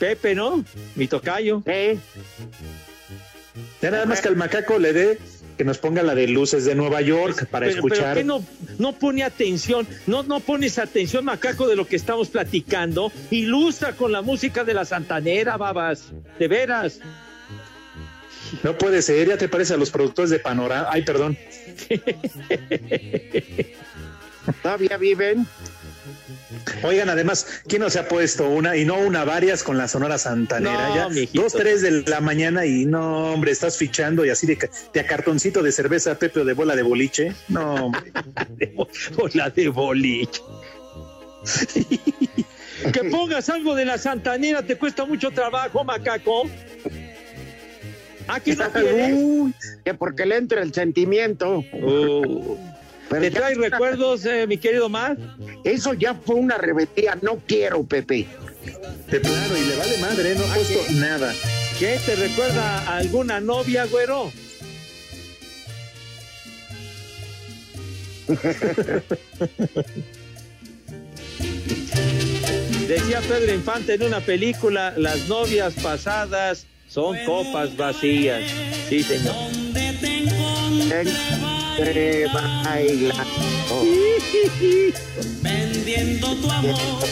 Pepe, 0.00 0.34
¿no? 0.34 0.64
Mi 0.96 1.06
tocayo. 1.06 1.62
¿Eh? 1.66 1.96
Ya 3.80 3.90
nada 3.92 4.04
más 4.06 4.20
que 4.20 4.28
al 4.28 4.36
macaco 4.36 4.78
le 4.80 4.92
dé 4.92 5.18
que 5.56 5.64
nos 5.64 5.78
ponga 5.78 6.02
la 6.02 6.14
de 6.14 6.28
luces 6.28 6.64
de 6.64 6.74
Nueva 6.74 7.00
York 7.00 7.46
para 7.50 7.66
Pero, 7.66 7.82
pero 7.82 7.94
escuchar. 7.94 8.16
¿qué 8.16 8.24
no, 8.24 8.44
no 8.78 8.92
pone 8.92 9.22
atención, 9.24 9.86
no, 10.06 10.22
no 10.22 10.40
pones 10.40 10.78
atención, 10.78 11.24
macaco, 11.24 11.66
de 11.66 11.76
lo 11.76 11.86
que 11.86 11.96
estamos 11.96 12.28
platicando. 12.28 13.10
Ilustra 13.30 13.92
con 13.94 14.12
la 14.12 14.22
música 14.22 14.64
de 14.64 14.74
la 14.74 14.84
Santanera, 14.84 15.56
babas. 15.56 16.12
De 16.38 16.48
veras. 16.48 17.00
No 18.62 18.76
puede 18.78 19.02
ser, 19.02 19.28
ya 19.28 19.36
te 19.36 19.48
parece 19.48 19.74
a 19.74 19.76
los 19.76 19.90
productores 19.90 20.30
de 20.30 20.38
Panorama. 20.38 20.88
Ay, 20.90 21.02
perdón. 21.02 21.36
¿Todavía 24.62 24.96
viven? 24.96 25.46
Oigan, 26.82 27.08
además, 27.08 27.46
¿quién 27.66 27.82
no 27.82 27.90
se 27.90 27.98
ha 27.98 28.08
puesto 28.08 28.48
una 28.48 28.76
y 28.76 28.84
no 28.84 28.98
una, 28.98 29.24
varias 29.24 29.62
con 29.62 29.76
la 29.78 29.88
Sonora 29.88 30.18
Santanera? 30.18 30.88
No, 30.88 30.96
ya 30.96 31.08
mijito. 31.08 31.42
dos, 31.42 31.52
tres 31.52 31.82
de 31.82 32.02
la 32.02 32.20
mañana 32.20 32.66
y 32.66 32.84
no, 32.86 33.32
hombre, 33.32 33.52
estás 33.52 33.76
fichando 33.76 34.24
y 34.24 34.30
así 34.30 34.46
de, 34.46 34.70
de 34.92 35.00
a 35.00 35.06
cartoncito 35.06 35.62
de 35.62 35.72
cerveza, 35.72 36.18
Pepe, 36.18 36.40
o 36.40 36.44
de 36.44 36.52
bola 36.52 36.76
de 36.76 36.82
boliche. 36.82 37.34
No, 37.48 37.86
hombre. 37.86 38.12
O 39.16 39.28
la 39.34 39.50
de 39.50 39.68
boliche. 39.68 40.42
que 42.92 43.04
pongas 43.10 43.48
algo 43.48 43.74
de 43.74 43.84
la 43.84 43.98
Santanera 43.98 44.62
te 44.62 44.76
cuesta 44.76 45.04
mucho 45.04 45.30
trabajo, 45.30 45.84
macaco. 45.84 46.44
Aquí 48.28 48.52
no 48.52 48.70
quieres. 48.70 49.12
Uy, 49.16 49.54
Que 49.84 49.94
porque 49.94 50.26
le 50.26 50.36
entra 50.36 50.62
el 50.62 50.74
sentimiento. 50.74 51.64
Uh, 51.72 52.56
Pero 53.08 53.22
¿Te 53.22 53.30
trae 53.30 53.54
recuerdos, 53.54 54.24
eh, 54.24 54.46
mi 54.46 54.58
querido 54.58 54.88
Mar? 54.88 55.16
Eso 55.64 55.94
ya 55.94 56.14
fue 56.14 56.34
una 56.34 56.58
rebeldía. 56.58 57.16
No 57.22 57.38
quiero, 57.46 57.84
Pepe. 57.84 58.26
de 59.10 59.20
plano, 59.20 59.56
y 59.56 59.64
le 59.64 59.76
vale 59.76 59.98
madre, 59.98 60.34
no 60.34 60.44
ha 60.44 60.54
puesto 60.54 60.80
nada. 60.94 61.32
¿Qué 61.78 62.00
te 62.04 62.16
recuerda 62.16 62.80
a 62.80 62.96
alguna 62.96 63.38
novia, 63.40 63.84
güero? 63.86 64.32
Decía 72.88 73.20
Pedro 73.20 73.54
Infante 73.54 73.94
en 73.94 74.02
una 74.02 74.20
película, 74.20 74.94
las 74.96 75.28
novias 75.28 75.74
pasadas 75.74 76.66
son 76.88 77.16
copas 77.24 77.76
vacías. 77.76 78.42
Sí, 78.88 79.02
señor. 79.02 79.34
Entre 81.78 82.26
bailando. 82.28 83.84
vendiendo 85.42 86.34
tu 86.36 86.50
amor 86.50 87.04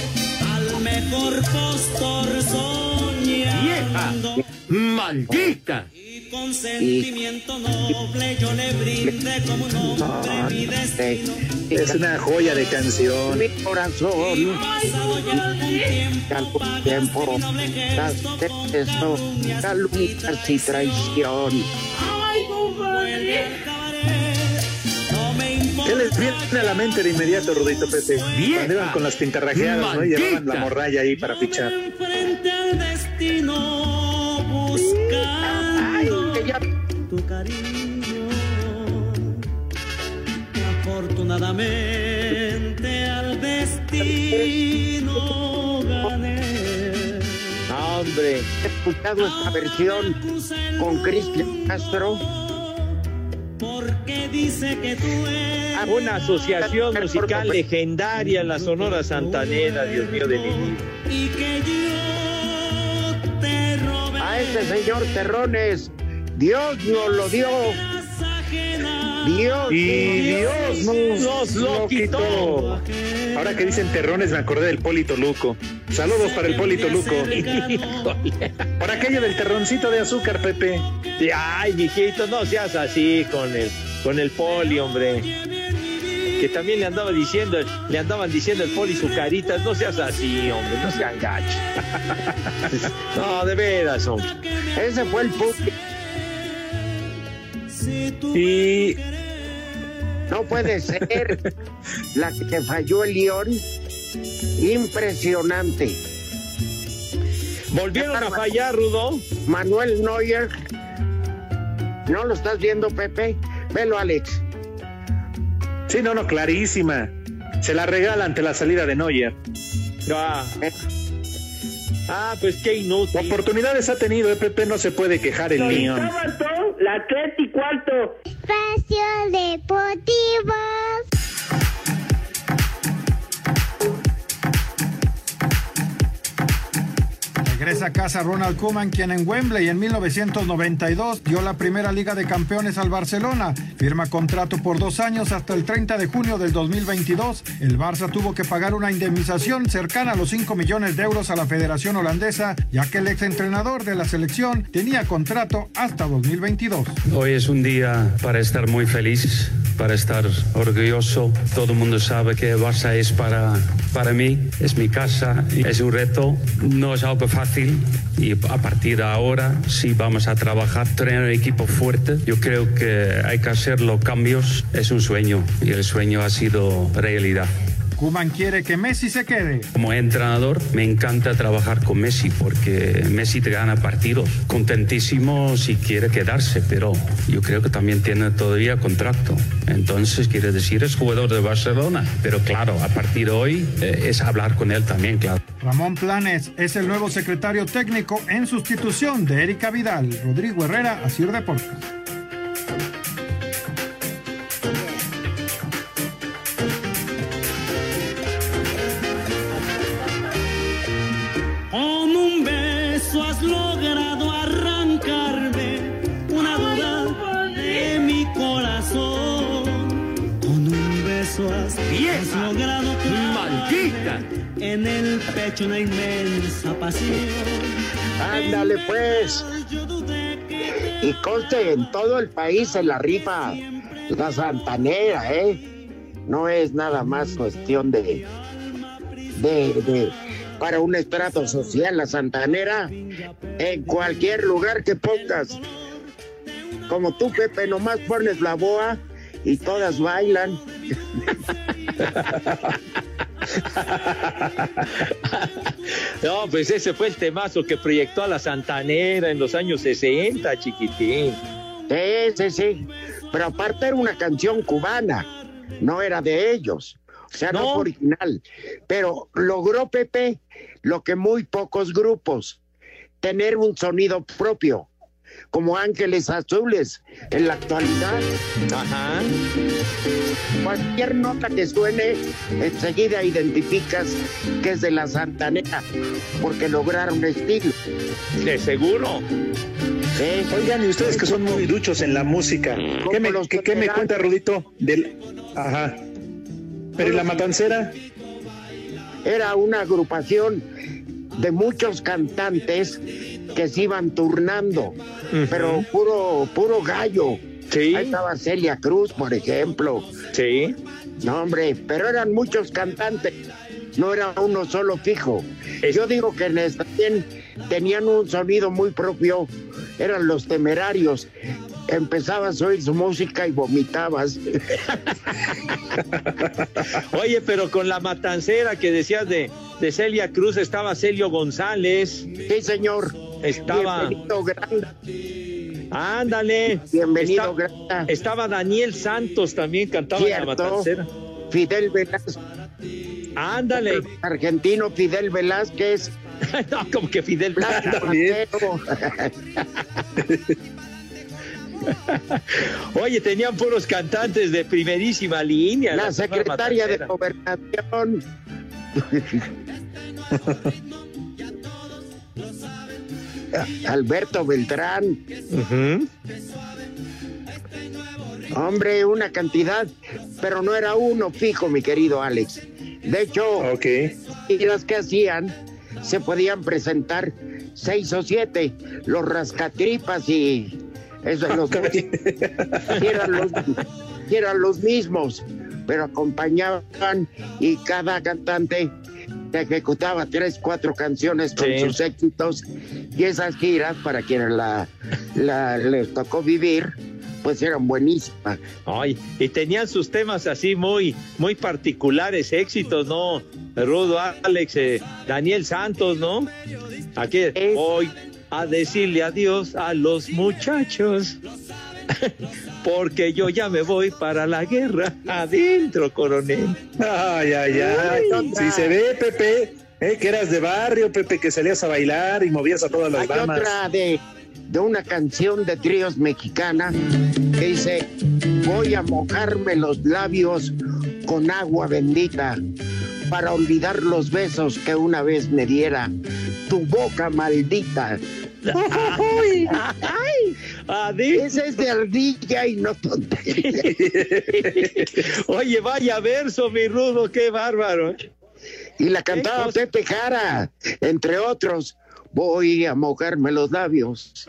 al 0.55 0.81
mejor 0.81 1.35
postor 1.43 2.43
soñando. 2.43 4.37
¡Maldita! 4.69 5.87
Y 5.93 6.31
con 6.31 6.55
sentimiento 6.55 7.59
noble 7.59 8.37
yo 8.41 8.53
le 8.55 8.73
brindé 8.73 9.43
como 9.47 9.67
un 9.67 10.03
hombre 10.03 10.33
mi 10.51 10.67
destino. 10.67 11.35
Es 11.71 11.95
una 11.95 12.19
joya 12.19 12.55
de 12.55 12.65
canción. 12.65 13.39
Mi 13.39 13.49
corazón. 13.63 14.59
Pasado 14.59 15.19
ya 15.27 15.33
algún 15.33 15.69
tiempo, 15.69 16.35
Algún 16.35 16.61
pagaste 16.61 16.91
tiempo. 16.91 17.33
mi 17.33 17.39
noble 17.39 17.69
gesto 17.69 18.37
Das 18.39 18.49
con 18.51 18.75
esto. 18.75 19.19
Calumnias 19.61 20.51
y 20.51 20.59
traición. 20.59 21.65
Vuelve 22.77 23.74
¿Qué 25.95 26.01
les 26.03 26.19
viene 26.19 26.59
a 26.59 26.65
la 26.65 26.75
mente 26.75 27.05
de 27.05 27.11
inmediato, 27.11 27.55
Rodito 27.55 27.89
Pepe? 27.89 28.17
Cuando 28.17 28.75
iban 28.75 28.91
con 28.91 29.05
las 29.05 29.15
pintarrajeadas, 29.15 29.95
¿no? 29.95 30.05
Y 30.05 30.09
llevaban 30.09 30.45
la 30.45 30.57
morralla 30.57 31.03
ahí 31.03 31.15
para 31.15 31.37
fichar. 31.37 31.71
frente 31.97 32.51
al 32.51 32.77
destino 32.77 34.45
Ay, 35.95 36.09
que 36.35 36.45
ya 36.49 36.59
tu 37.09 37.25
cariño. 37.25 38.29
Afortunadamente 40.81 43.07
al 43.07 43.41
destino 43.41 45.15
gané. 45.85 47.21
Ah, 47.71 47.99
hombre. 48.01 48.41
he 48.41 48.67
escuchado 48.67 49.29
esta 49.29 49.51
versión 49.51 50.13
con 50.81 51.01
Cristian 51.05 51.67
Castro. 51.69 52.44
Porque 53.59 54.29
dice 54.29 54.77
que 54.83 54.97
tú 54.97 55.27
eres 55.27 55.79
Una 55.89 56.17
asociación 56.17 56.95
musical 57.01 57.49
legendaria 57.49 58.41
en 58.41 58.49
la 58.49 58.59
Sonora 58.59 59.03
Santanera, 59.03 59.85
Dios 59.85 60.11
mío 60.11 60.27
de 60.27 60.39
mi 60.39 60.49
vida. 60.49 60.77
y 61.11 61.29
que 61.29 61.61
yo 61.61 63.41
te 63.41 63.77
robé. 63.77 64.21
A 64.21 64.41
este 64.41 64.65
señor 64.65 65.03
Terrones. 65.15 65.91
Dios 66.37 66.85
nos 66.85 67.09
lo 67.11 67.29
dio. 67.29 67.49
Dios. 69.27 69.73
Y 69.73 70.21
Dios 70.21 70.85
nos, 70.85 71.21
Nos 71.21 71.55
lo 71.55 71.89
quitó. 71.89 72.81
Ahora 73.37 73.57
que 73.57 73.67
dicen 73.67 73.91
terrones, 73.93 74.31
me 74.31 74.39
acordé 74.39 74.67
del 74.67 74.79
Polito 74.79 75.17
Luco. 75.17 75.57
Saludos 75.91 76.33
para 76.33 76.49
el 76.49 76.57
Polito 76.57 76.89
Luco. 76.89 77.11
Por 78.79 78.91
aquello 78.91 79.21
del 79.21 79.37
terroncito 79.37 79.91
de 79.91 80.01
azúcar, 80.01 80.41
Pepe. 80.41 80.81
Ay, 81.35 81.73
mijito, 81.73 82.27
no 82.27 82.45
seas 82.45 82.75
así 82.77 83.27
con 83.31 83.55
el, 83.55 83.71
con 84.03 84.19
el 84.19 84.31
poli, 84.31 84.79
hombre. 84.79 85.23
Que 86.41 86.51
también 86.53 86.81
le 86.81 86.87
andaba 86.87 87.13
diciendo, 87.13 87.59
le 87.89 87.99
andaban 87.99 88.31
diciendo 88.31 88.65
el 88.65 88.71
poli 88.71 88.95
su 88.95 89.09
carita, 89.09 89.57
no 89.59 89.75
seas 89.75 89.99
así, 89.99 90.51
hombre, 90.51 90.79
no 90.83 90.91
seas 90.91 91.21
gacho. 91.21 91.59
No, 93.17 93.45
de 93.45 93.55
veras, 93.55 94.07
hombre. 94.07 94.29
Ese 94.77 95.05
fue 95.05 95.23
el 95.23 95.29
público. 95.31 95.71
Y 98.35 98.97
No 100.31 100.43
puede 100.43 100.81
ser 100.81 101.55
la 102.15 102.33
que 102.33 102.45
te 102.45 102.63
falló 102.63 103.05
el 103.05 103.15
León. 103.15 103.49
Impresionante. 104.61 105.95
Volvieron 107.73 108.23
a 108.23 108.31
fallar, 108.31 108.75
Rudo. 108.75 109.19
Manuel 109.47 110.03
Neuer. 110.03 110.49
¿No 112.09 112.25
lo 112.25 112.35
estás 112.35 112.59
viendo, 112.59 112.89
Pepe? 112.89 113.37
Velo, 113.73 113.99
Alex. 113.99 114.41
sí, 115.89 116.03
no, 116.03 116.15
no, 116.15 116.27
clarísima. 116.27 117.11
Se 117.63 117.75
la 117.75 117.87
regala 117.87 118.25
ante 118.25 118.43
la 118.43 118.55
salida 118.55 118.87
de 118.87 118.95
Neuer. 118.95 119.35
Ah, 120.13 120.45
Ah, 122.09 122.37
pues 122.41 122.63
qué 122.63 122.77
inútil. 122.77 123.33
Oportunidades 123.33 123.89
ha 123.89 123.97
tenido, 123.97 124.31
EPP 124.31 124.67
no 124.67 124.79
se 124.79 124.91
puede 124.91 125.21
quejar 125.21 125.53
el 125.53 125.67
niño. 125.67 125.97
la 125.97 127.07
tres 127.09 127.35
y 127.39 127.51
cuarto. 127.51 128.17
Espacio 128.25 129.05
Deportivo. 129.31 130.55
Regresa 137.65 137.87
a 137.87 137.93
casa 137.95 138.23
Ronald 138.23 138.59
Koeman, 138.59 138.91
quien 138.91 139.11
en 139.11 139.27
Wembley 139.27 139.71
en 139.71 139.79
1992 139.79 141.25
dio 141.25 141.41
la 141.41 141.55
primera 141.55 141.93
Liga 141.93 142.15
de 142.15 142.27
Campeones 142.27 142.77
al 142.77 142.91
Barcelona. 142.91 143.55
Firma 143.79 144.05
contrato 144.05 144.59
por 144.59 144.79
dos 144.79 145.01
años 145.01 145.33
hasta 145.33 145.55
el 145.55 145.65
30 145.65 145.97
de 145.97 146.07
junio 146.07 146.37
del 146.37 146.53
2022. 146.53 147.43
El 147.61 147.79
Barça 147.79 148.13
tuvo 148.13 148.35
que 148.35 148.45
pagar 148.45 148.75
una 148.75 148.93
indemnización 148.93 149.67
cercana 149.71 150.13
a 150.13 150.15
los 150.15 150.29
5 150.29 150.55
millones 150.55 150.99
de 150.99 151.05
euros 151.05 151.31
a 151.31 151.37
la 151.37 151.47
Federación 151.47 151.97
Holandesa, 151.97 152.55
ya 152.71 152.85
que 152.85 152.99
el 152.99 153.09
exentrenador 153.09 153.83
de 153.85 153.95
la 153.95 154.05
selección 154.05 154.65
tenía 154.65 155.07
contrato 155.07 155.71
hasta 155.75 156.07
2022. 156.07 156.87
Hoy 157.15 157.33
es 157.33 157.49
un 157.49 157.63
día 157.63 158.15
para 158.21 158.41
estar 158.41 158.69
muy 158.69 158.85
feliz, 158.85 159.51
para 159.79 159.95
estar 159.95 160.27
orgulloso. 160.53 161.33
Todo 161.55 161.73
el 161.73 161.79
mundo 161.79 161.99
sabe 161.99 162.37
que 162.37 162.55
Barça 162.57 162.95
es 162.95 163.11
para, 163.11 163.55
para 163.95 164.13
mí, 164.13 164.51
es 164.61 164.77
mi 164.77 164.91
casa, 164.91 165.47
es 165.51 165.81
un 165.81 165.93
reto. 165.93 166.37
No 166.61 166.93
es 166.93 167.05
algo 167.05 167.27
fácil 167.27 167.54
y 167.57 168.33
a 168.49 168.59
partir 168.59 168.99
de 168.99 169.05
ahora 169.05 169.55
sí 169.69 169.95
vamos 169.95 170.29
a 170.29 170.35
trabajar, 170.35 170.87
tener 170.97 171.23
un 171.23 171.31
equipo 171.31 171.67
fuerte. 171.67 172.19
Yo 172.27 172.37
creo 172.41 172.75
que 172.75 173.23
hay 173.25 173.39
que 173.41 173.51
hacer 173.51 173.81
los 173.81 174.01
cambios, 174.03 174.65
es 174.73 174.91
un 174.91 175.01
sueño 175.01 175.43
y 175.63 175.71
el 175.71 175.85
sueño 175.85 176.21
ha 176.21 176.31
sido 176.31 176.91
realidad. 176.95 177.49
Kuman 178.05 178.29
quiere 178.29 178.63
que 178.63 178.77
Messi 178.77 179.09
se 179.09 179.25
quede. 179.25 179.63
Como 179.73 179.91
entrenador, 179.91 180.61
me 180.75 180.85
encanta 180.85 181.33
trabajar 181.33 181.83
con 181.83 181.97
Messi 182.01 182.29
porque 182.29 183.03
Messi 183.11 183.41
te 183.41 183.49
gana 183.49 183.77
partidos. 183.77 184.29
Contentísimo 184.47 185.57
si 185.57 185.77
quiere 185.77 186.11
quedarse, 186.11 186.61
pero 186.61 186.93
yo 187.29 187.41
creo 187.41 187.63
que 187.63 187.71
también 187.71 188.03
tiene 188.03 188.31
todavía 188.31 188.77
contrato. 188.77 189.35
Entonces, 189.69 190.29
quiere 190.29 190.53
decir, 190.53 190.85
es 190.85 190.97
jugador 190.97 191.33
de 191.33 191.41
Barcelona. 191.41 192.05
Pero 192.23 192.41
claro, 192.41 192.79
a 192.85 192.89
partir 192.89 193.29
de 193.29 193.33
hoy 193.33 193.67
eh, 193.81 194.05
es 194.09 194.21
hablar 194.21 194.55
con 194.57 194.71
él 194.71 194.85
también, 194.85 195.17
claro. 195.17 195.43
Ramón 195.63 195.95
Planes 195.95 196.53
es 196.59 196.77
el 196.77 196.87
nuevo 196.87 197.09
secretario 197.09 197.65
técnico 197.65 198.21
en 198.29 198.47
sustitución 198.47 199.25
de 199.25 199.45
Erika 199.45 199.71
Vidal. 199.71 200.11
Rodrigo 200.23 200.67
Herrera, 200.67 201.01
Asir 201.03 201.33
Deportes. 201.33 202.04
En 224.75 224.87
el 224.87 225.21
pecho 225.35 225.67
una 225.67 225.79
inmensa 225.79 226.75
pasión. 226.75 227.29
Ándale 228.21 228.77
pues. 228.87 229.45
Y 231.03 231.13
conste 231.23 231.73
en 231.73 231.91
todo 231.93 232.19
el 232.19 232.29
país 232.29 232.75
en 232.75 232.89
la 232.89 232.99
rifa. 232.99 233.55
La 234.11 234.33
santanera, 234.33 235.33
¿eh? 235.33 235.89
No 236.27 236.49
es 236.49 236.73
nada 236.73 237.05
más 237.05 237.37
cuestión 237.37 237.91
de. 237.91 238.27
de. 239.39 239.83
de 239.83 240.13
para 240.59 240.81
un 240.81 240.95
estrato 240.95 241.47
social, 241.47 241.97
la 241.97 242.07
santanera. 242.07 242.91
En 242.91 243.83
cualquier 243.85 244.45
lugar 244.45 244.83
que 244.83 244.97
pongas. 244.97 245.59
Como 246.89 247.17
tú, 247.17 247.31
Pepe, 247.31 247.67
nomás 247.67 247.99
pones 248.01 248.41
la 248.41 248.55
boa 248.55 248.99
y 249.45 249.57
todas 249.57 250.01
bailan. 250.01 250.59
No, 256.23 256.47
pues 256.51 256.71
ese 256.71 256.95
fue 256.95 257.09
el 257.09 257.17
temazo 257.17 257.63
que 257.63 257.77
proyectó 257.77 258.23
a 258.23 258.29
la 258.29 258.39
Santanera 258.39 259.31
en 259.31 259.39
los 259.39 259.55
años 259.55 259.83
60, 259.83 260.59
chiquitín. 260.59 261.35
Sí, 261.89 262.33
sí, 262.37 262.51
sí. 262.51 262.89
Pero 263.33 263.47
aparte 263.47 263.87
era 263.87 263.97
una 263.97 264.17
canción 264.17 264.63
cubana, 264.63 265.27
no 265.81 266.01
era 266.01 266.23
de 266.23 266.53
ellos. 266.53 266.97
O 267.27 267.37
sea, 267.37 267.53
no, 267.53 267.61
No. 267.61 267.73
fue 267.75 267.81
original. 267.83 268.43
Pero 268.87 269.29
logró 269.35 269.89
Pepe 269.91 270.39
lo 270.83 271.03
que 271.03 271.17
muy 271.17 271.45
pocos 271.45 271.93
grupos, 271.93 272.61
tener 273.21 273.57
un 273.57 273.77
sonido 273.77 274.25
propio, 274.25 274.89
como 275.55 275.77
Ángeles 275.79 276.29
Azules 276.31 277.01
en 277.31 277.47
la 277.47 277.55
actualidad. 277.55 278.19
Ajá. 278.75 279.21
Cualquier 280.65 281.15
nota 281.15 281.49
que 281.49 281.65
suene, 281.65 282.17
enseguida 282.61 283.23
identificas 283.23 284.09
que 284.65 284.71
es 284.71 284.81
de 284.81 284.91
la 284.91 285.07
Santanera, 285.07 285.81
porque 286.43 286.69
lograron 286.69 287.25
estilo. 287.25 287.71
De 288.45 288.59
seguro. 288.59 289.21
Sí. 290.19 290.45
Oigan, 290.57 290.83
y 290.85 290.89
ustedes 290.89 291.17
que 291.17 291.25
son 291.27 291.43
muy 291.43 291.67
duchos 291.67 292.01
en 292.01 292.15
la 292.15 292.25
música, 292.25 292.77
¿qué 293.13 293.21
me, 293.21 293.31
qué- 293.49 293.61
qué 293.61 293.77
me 293.77 293.83
federales. 293.83 293.93
cuenta 293.95 294.19
Rudito? 294.19 294.75
Del... 294.81 295.17
Ajá. 295.55 295.95
Pero 296.97 297.13
¿y 297.13 297.17
la 297.17 297.23
matancera? 297.25 297.93
era 299.25 299.55
una 299.55 299.83
agrupación 299.83 300.63
de 301.39 301.51
muchos 301.53 302.03
cantantes 302.03 303.01
que 303.55 303.69
se 303.69 303.83
iban 303.83 304.11
turnando, 304.11 304.93
pero 305.51 305.85
puro, 305.93 306.49
puro 306.55 306.83
gallo. 306.83 307.39
Sí. 307.71 307.95
Ahí 307.95 308.05
estaba 308.07 308.37
Celia 308.37 308.77
Cruz, 308.77 309.13
por 309.13 309.33
ejemplo. 309.35 310.03
Sí. 310.33 310.75
No, 311.23 311.43
hombre, 311.43 311.75
pero 311.89 312.09
eran 312.09 312.33
muchos 312.33 312.71
cantantes, 312.71 313.33
no 313.97 314.13
era 314.13 314.33
uno 314.41 314.65
solo 314.65 314.97
fijo. 314.97 315.43
Es- 315.83 315.95
Yo 315.97 316.07
digo 316.07 316.35
que 316.35 316.47
en 316.47 316.59
esta 316.59 316.85
tenían 317.69 318.07
un 318.09 318.29
sonido 318.29 318.71
muy 318.71 318.91
propio, 318.91 319.47
eran 319.99 320.27
los 320.27 320.47
temerarios. 320.47 321.29
Empezabas 321.89 322.63
a 322.63 322.67
oír 322.69 322.83
su 322.83 322.95
música 322.95 323.47
y 323.47 323.53
vomitabas. 323.53 324.39
Oye, 327.13 327.41
pero 327.43 327.71
con 327.71 327.89
la 327.89 328.01
matancera 328.01 328.77
que 328.77 328.91
decías 328.91 329.29
de, 329.29 329.51
de 329.81 329.93
Celia 329.93 330.31
Cruz 330.33 330.57
estaba 330.57 330.95
Celio 330.95 331.29
González, 331.31 332.27
Sí, 332.35 332.63
señor. 332.63 333.15
estaba, 333.43 334.09
Bienvenido, 334.09 334.43
Granda. 334.45 334.95
ándale, 335.91 336.81
Bienvenido, 336.93 337.51
Está- 337.51 337.55
Granda. 337.55 338.05
estaba 338.13 338.49
Daniel 338.49 338.95
Santos 338.95 339.55
también 339.55 339.89
cantaba 339.91 340.23
en 340.23 340.31
la 340.31 340.37
Cierto. 340.37 340.65
matancera, 340.65 341.07
Fidel 341.51 341.91
Velázquez. 341.91 342.39
ándale, 343.37 344.01
argentino 344.23 344.91
Fidel 344.91 345.29
Velázquez, 345.31 346.11
no, 346.71 346.91
como 346.91 347.11
que 347.11 347.23
Fidel. 347.23 347.55
Mateo. 347.55 348.81
Oye, 353.03 353.21
tenían 353.21 353.57
puros 353.57 353.87
cantantes 353.87 354.53
de 354.53 354.65
primerísima 354.65 355.43
línea. 355.43 355.97
la 355.97 356.13
secretaria 356.13 356.87
de. 356.87 356.99
Gobernación. 356.99 358.25
Alberto 363.87 364.45
Beltrán, 364.45 365.19
hombre, 368.57 369.05
una 369.05 369.31
cantidad, 369.31 369.87
pero 370.41 370.61
no 370.63 370.75
era 370.75 370.95
uno 370.97 371.31
fijo, 371.31 371.69
mi 371.69 371.81
querido 371.81 372.21
Alex. 372.23 372.61
De 373.03 373.23
hecho, 373.23 373.47
Ok. 373.73 373.87
y 374.49 374.59
las 374.59 374.85
que 374.85 374.97
hacían 374.97 375.55
se 376.03 376.19
podían 376.21 376.63
presentar 376.63 377.33
seis 377.75 378.13
o 378.13 378.23
siete, 378.23 378.73
los 379.07 379.25
rascatripas 379.25 380.29
y 380.29 380.79
eso, 381.27 381.49
los, 381.57 381.71
sí 381.93 382.09
eran 383.07 383.33
los, 383.33 383.53
eran 384.31 384.61
los 384.61 384.79
mismos, 384.83 385.43
pero 385.87 386.05
acompañaban 386.05 387.29
y 387.61 387.77
cada 387.79 388.23
cantante 388.23 388.91
ejecutaba 389.53 390.27
tres, 390.27 390.59
cuatro 390.61 390.95
canciones 390.95 391.55
con 391.55 391.67
Sí. 391.69 391.79
sus 391.81 392.01
éxitos 392.01 392.65
y 393.17 393.25
esas 393.25 393.57
giras 393.57 393.97
para 394.03 394.21
quienes 394.23 394.51
la, 394.51 394.89
la- 395.37 395.79
les 395.79 396.13
tocó 396.13 396.43
vivir, 396.43 396.93
pues 397.45 397.63
eran 397.63 397.87
buenísimas. 397.87 398.59
Ay, 398.87 399.17
y 399.39 399.49
tenían 399.49 399.87
sus 399.87 400.11
temas 400.11 400.47
así 400.47 400.75
muy, 400.75 401.15
muy 401.39 401.55
particulares, 401.55 402.53
éxitos, 402.53 403.07
¿no? 403.07 403.43
Rudo, 403.77 404.19
Alex, 404.19 404.77
eh, 404.77 405.01
Daniel 405.29 405.65
Santos, 405.65 406.19
¿no? 406.19 406.47
Aquí, 407.17 407.39
Es- 407.55 407.77
hoy 407.77 408.11
a 408.61 408.67
decirle 408.67 409.23
adiós 409.23 409.75
a 409.75 409.95
los 409.95 410.29
muchachos. 410.31 411.39
Porque 412.85 413.33
yo 413.33 413.49
ya 413.49 413.69
me 413.69 413.83
voy 413.83 414.11
para 414.11 414.47
la 414.47 414.65
guerra. 414.65 415.13
Adentro, 415.27 416.13
coronel. 416.13 416.77
Ay, 416.99 417.53
ay, 417.53 417.81
ay. 417.81 418.53
Si 418.57 418.71
se 418.71 418.89
ve, 418.89 419.17
Pepe, 419.19 419.75
eh, 420.01 420.19
que 420.21 420.29
eras 420.29 420.51
de 420.51 420.61
barrio, 420.61 421.11
Pepe, 421.11 421.39
que 421.39 421.51
salías 421.51 421.83
a 421.83 421.89
bailar 421.89 422.45
y 422.45 422.51
movías 422.51 422.83
a 422.85 422.89
todas 422.89 423.11
las 423.11 423.23
Hay 423.23 423.29
damas. 423.29 423.61
otra 423.61 423.89
de, 423.89 424.21
de 424.69 424.79
una 424.79 425.03
canción 425.03 425.65
de 425.65 425.77
tríos 425.79 426.19
mexicana 426.19 426.93
que 427.59 427.67
dice, 427.69 428.07
voy 428.67 428.95
a 428.95 429.03
mojarme 429.03 429.77
los 429.77 430.05
labios 430.05 430.73
con 431.25 431.51
agua 431.51 431.87
bendita 431.87 432.59
para 433.31 433.53
olvidar 433.55 434.03
los 434.03 434.31
besos 434.31 434.79
que 434.79 434.95
una 434.95 435.23
vez 435.23 435.49
me 435.49 435.65
diera 435.65 436.11
tu 436.69 436.81
boca 436.87 437.31
maldita. 437.31 438.19
Ay, 438.65 439.69
ay, 440.89 441.37
Ese 441.43 441.69
es 441.69 441.77
de 441.77 441.91
ardilla 441.91 442.67
y 442.67 442.77
no 442.77 442.95
tontería. 442.95 443.83
Oye, 445.49 445.81
vaya 445.81 446.21
verso, 446.21 446.71
mi 446.71 446.89
rudo, 446.89 447.31
qué 447.31 447.51
bárbaro. 447.51 448.17
Y 448.99 449.11
la 449.11 449.23
cantaba 449.23 449.71
Pepe 449.71 450.03
Jara, 450.05 450.71
entre 451.01 451.39
otros. 451.39 451.97
Voy 452.33 452.87
a 452.87 452.95
mojarme 452.95 453.53
los 453.53 453.71
labios 453.71 454.49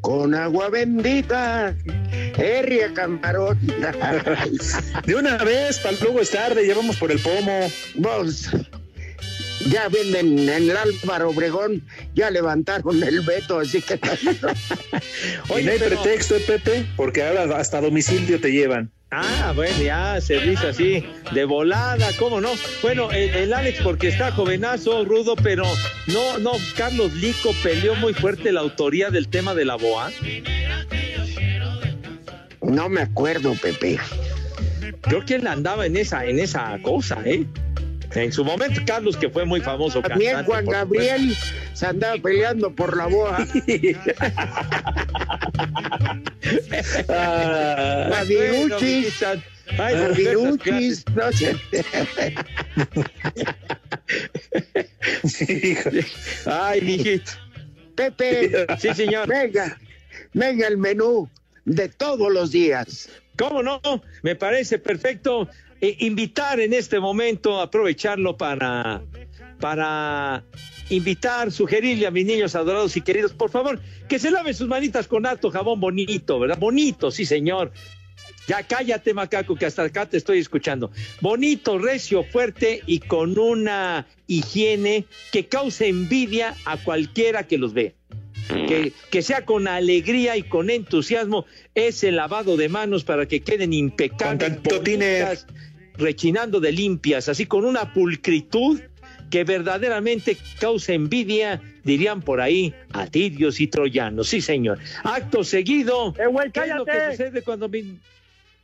con 0.00 0.34
agua 0.34 0.68
bendita, 0.68 1.74
herria 2.36 2.92
camarón. 2.94 3.58
De 5.04 5.14
una 5.14 5.36
vez, 5.38 5.78
para 5.78 5.96
luego 6.00 6.20
es 6.20 6.30
tarde, 6.30 6.66
ya 6.66 6.74
vamos 6.74 6.96
por 6.96 7.10
el 7.10 7.20
pomo. 7.20 7.68
Vos, 7.96 8.50
ya 9.70 9.88
venden 9.88 10.38
en 10.38 10.70
el 10.70 10.76
Álvaro 10.76 11.30
Obregón, 11.30 11.82
ya 12.14 12.30
levantaron 12.30 13.02
el 13.02 13.20
veto, 13.20 13.60
así 13.60 13.82
que... 13.82 13.94
y 15.58 15.62
no 15.64 15.72
hay 15.72 15.78
pero- 15.78 16.00
pretexto, 16.00 16.36
Pepe, 16.46 16.86
porque 16.96 17.22
ahora 17.22 17.56
hasta 17.56 17.80
domicilio 17.80 18.40
te 18.40 18.50
llevan. 18.52 18.90
Ah, 19.10 19.52
bueno, 19.56 19.74
ya, 19.82 20.20
servicio 20.20 20.68
así, 20.68 21.02
de 21.32 21.44
volada, 21.46 22.10
¿cómo 22.18 22.42
no? 22.42 22.50
Bueno, 22.82 23.10
el, 23.10 23.30
el 23.30 23.52
Alex 23.54 23.80
porque 23.82 24.08
está 24.08 24.32
jovenazo, 24.32 25.02
rudo, 25.06 25.34
pero 25.34 25.64
no, 26.08 26.36
no, 26.38 26.52
Carlos 26.76 27.14
Lico 27.14 27.54
peleó 27.62 27.94
muy 27.94 28.12
fuerte 28.12 28.52
la 28.52 28.60
autoría 28.60 29.08
del 29.08 29.28
tema 29.28 29.54
de 29.54 29.64
la 29.64 29.76
BOA. 29.76 30.10
No 32.60 32.90
me 32.90 33.00
acuerdo, 33.00 33.54
Pepe. 33.54 33.98
Creo 35.00 35.24
que 35.24 35.36
él 35.36 35.46
andaba 35.46 35.86
en 35.86 35.96
esa, 35.96 36.26
en 36.26 36.38
esa 36.38 36.78
cosa, 36.82 37.22
¿eh? 37.24 37.46
En 38.14 38.32
su 38.32 38.44
momento, 38.44 38.80
Carlos, 38.86 39.16
que 39.16 39.28
fue 39.28 39.44
muy 39.44 39.60
famoso. 39.60 40.00
También 40.00 40.44
Juan 40.44 40.64
por 40.64 40.74
Gabriel 40.74 41.36
se 41.74 41.86
andaba 41.86 42.16
peleando 42.20 42.74
por 42.74 42.96
la 42.96 43.06
boa. 43.06 43.46
Ah, 47.08 48.06
La 48.10 48.24
Bueno, 48.24 48.78
viruchis, 48.78 49.22
ay, 49.22 49.38
la 49.94 50.08
diversas 50.10 50.16
viruchis, 50.16 51.04
no 51.14 51.32
sé. 51.32 51.56
Ay, 56.46 56.80
mijito. 56.80 57.32
Pepe, 57.94 58.66
Sí, 58.78 58.94
señor. 58.94 59.28
venga, 59.28 59.76
venga 60.32 60.68
el 60.68 60.78
menú 60.78 61.28
de 61.64 61.88
todos 61.88 62.32
los 62.32 62.52
días. 62.52 63.08
¿Cómo 63.36 63.62
no? 63.62 63.80
Me 64.22 64.34
parece 64.36 64.78
perfecto 64.78 65.48
eh, 65.80 65.96
invitar 66.00 66.60
en 66.60 66.72
este 66.72 67.00
momento, 67.00 67.60
aprovecharlo 67.60 68.36
para, 68.36 69.02
para 69.60 70.44
invitar, 70.90 71.52
sugerirle 71.52 72.06
a 72.06 72.10
mis 72.10 72.26
niños 72.26 72.54
adorados 72.54 72.96
y 72.96 73.00
queridos, 73.00 73.32
por 73.32 73.50
favor, 73.50 73.80
que 74.08 74.18
se 74.18 74.30
laven 74.30 74.54
sus 74.54 74.68
manitas 74.68 75.06
con 75.06 75.26
alto 75.26 75.50
jabón 75.50 75.80
bonito, 75.80 76.38
¿verdad? 76.38 76.58
Bonito, 76.58 77.10
sí, 77.10 77.24
señor. 77.24 77.72
Ya 78.48 78.62
cállate, 78.62 79.12
macaco, 79.12 79.56
que 79.56 79.66
hasta 79.66 79.82
acá 79.82 80.06
te 80.06 80.16
estoy 80.16 80.38
escuchando. 80.38 80.90
Bonito, 81.20 81.78
recio, 81.78 82.24
fuerte 82.24 82.82
y 82.86 83.00
con 83.00 83.38
una 83.38 84.06
higiene 84.26 85.04
que 85.32 85.46
cause 85.46 85.86
envidia 85.86 86.56
a 86.64 86.78
cualquiera 86.78 87.46
que 87.46 87.58
los 87.58 87.74
vea. 87.74 87.92
Que, 88.48 88.92
que 89.10 89.22
sea 89.22 89.44
con 89.44 89.68
alegría 89.68 90.36
y 90.36 90.42
con 90.42 90.70
entusiasmo 90.70 91.44
ese 91.74 92.10
lavado 92.12 92.56
de 92.56 92.68
manos 92.68 93.04
para 93.04 93.26
que 93.26 93.40
queden 93.40 93.72
impecables, 93.74 94.62
bonitas, 94.62 95.46
rechinando 95.96 96.58
de 96.60 96.72
limpias, 96.72 97.28
así 97.28 97.44
con 97.46 97.64
una 97.64 97.92
pulcritud 97.92 98.80
que 99.30 99.44
verdaderamente 99.44 100.38
causa 100.58 100.94
envidia, 100.94 101.60
dirían 101.84 102.22
por 102.22 102.40
ahí, 102.40 102.72
a 102.92 103.06
tirios 103.06 103.60
y 103.60 103.66
troyanos. 103.66 104.28
Sí, 104.28 104.40
señor. 104.40 104.78
Acto 105.04 105.44
seguido. 105.44 106.14
¡Eh, 106.18 106.26
güey, 106.26 106.50
¿qué 106.50 106.60
es 106.60 106.68
lo 106.68 106.84
que 106.86 106.92
cállate! 106.92 107.16
sucede 107.16 107.42
cuando 107.42 107.68
mi- 107.68 107.98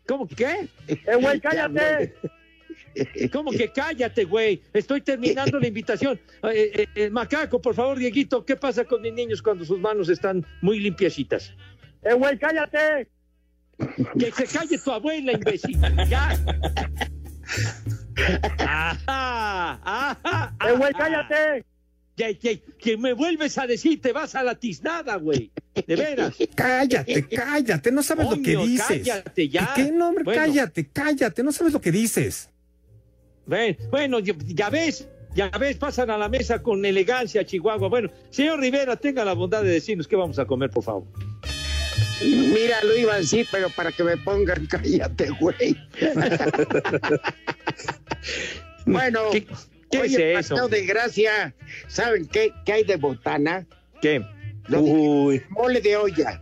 ¿Cómo 0.06 0.26
que 0.26 0.34
qué? 0.34 0.68
¡Eh, 0.88 1.16
güey, 1.20 1.40
cállate! 1.42 2.14
¿Cómo 3.32 3.50
que 3.50 3.70
cállate, 3.72 4.24
güey? 4.24 4.62
Estoy 4.72 5.00
terminando 5.00 5.58
la 5.58 5.66
invitación. 5.68 6.20
Eh, 6.44 6.70
eh, 6.74 6.86
eh, 6.94 7.10
macaco, 7.10 7.60
por 7.60 7.74
favor, 7.74 7.98
Dieguito, 7.98 8.44
¿qué 8.44 8.56
pasa 8.56 8.84
con 8.84 9.02
mis 9.02 9.12
niños 9.12 9.42
cuando 9.42 9.64
sus 9.64 9.78
manos 9.78 10.08
están 10.08 10.44
muy 10.62 10.78
limpiecitas? 10.80 11.52
¡Eh, 12.02 12.14
güey, 12.14 12.38
cállate! 12.38 13.08
Que 14.18 14.30
se 14.30 14.46
calle 14.46 14.78
tu 14.78 14.92
abuela, 14.92 15.32
imbécil. 15.32 15.80
Ya. 16.08 16.38
Ajá, 18.58 19.80
ajá, 19.84 20.56
¡Eh, 20.68 20.72
güey, 20.76 20.92
cállate! 20.92 21.64
Que, 22.16 22.38
que- 22.38 22.62
que 22.78 22.96
me 22.96 23.12
vuelves 23.12 23.58
a 23.58 23.66
decir, 23.66 24.00
te 24.00 24.12
vas 24.12 24.36
a 24.36 24.44
la 24.44 24.54
tiznada, 24.54 25.16
güey. 25.16 25.50
De 25.74 25.96
veras. 25.96 26.36
Cállate, 26.54 27.26
cállate, 27.26 27.90
no 27.90 28.04
sabes 28.04 28.30
lo 28.30 28.40
que 28.40 28.56
dices. 28.56 29.02
cállate 29.04 29.48
ya. 29.48 29.72
¿Qué, 29.74 29.90
no, 29.90 30.10
hombre? 30.10 30.22
Bueno. 30.22 30.40
Cállate, 30.40 30.86
cállate, 30.92 31.42
no 31.42 31.50
sabes 31.50 31.72
lo 31.72 31.80
que 31.80 31.90
dices. 31.90 32.50
Bueno, 33.46 34.18
ya, 34.20 34.70
ves, 34.70 35.08
ya 35.34 35.48
ves, 35.50 35.76
pasan 35.76 36.10
a 36.10 36.18
la 36.18 36.28
mesa 36.28 36.62
con 36.62 36.84
elegancia, 36.84 37.44
Chihuahua. 37.44 37.88
Bueno, 37.88 38.10
señor 38.30 38.60
Rivera, 38.60 38.96
tenga 38.96 39.24
la 39.24 39.34
bondad 39.34 39.62
de 39.62 39.70
decirnos 39.70 40.08
qué 40.08 40.16
vamos 40.16 40.38
a 40.38 40.46
comer, 40.46 40.70
por 40.70 40.84
favor. 40.84 41.04
Mira, 42.22 42.82
lo 42.84 42.96
iba 42.96 43.14
a 43.14 43.18
decir, 43.18 43.46
pero 43.50 43.68
para 43.70 43.92
que 43.92 44.02
me 44.04 44.16
pongan, 44.16 44.66
cállate, 44.70 45.28
güey. 45.40 45.76
bueno, 48.86 49.30
¿Qué, 49.30 49.46
qué 49.90 49.98
oye, 50.00 50.32
es 50.38 50.50
eso? 50.50 50.68
de 50.68 50.86
gracia, 50.86 51.54
¿saben 51.88 52.26
qué, 52.26 52.52
qué 52.64 52.72
hay 52.72 52.84
de 52.84 52.96
botana? 52.96 53.66
¿Qué? 54.00 54.24
Lo 54.68 54.80
de 54.80 54.90
Uy, 54.90 55.42
mole 55.50 55.80
de 55.82 55.96
olla. 55.96 56.40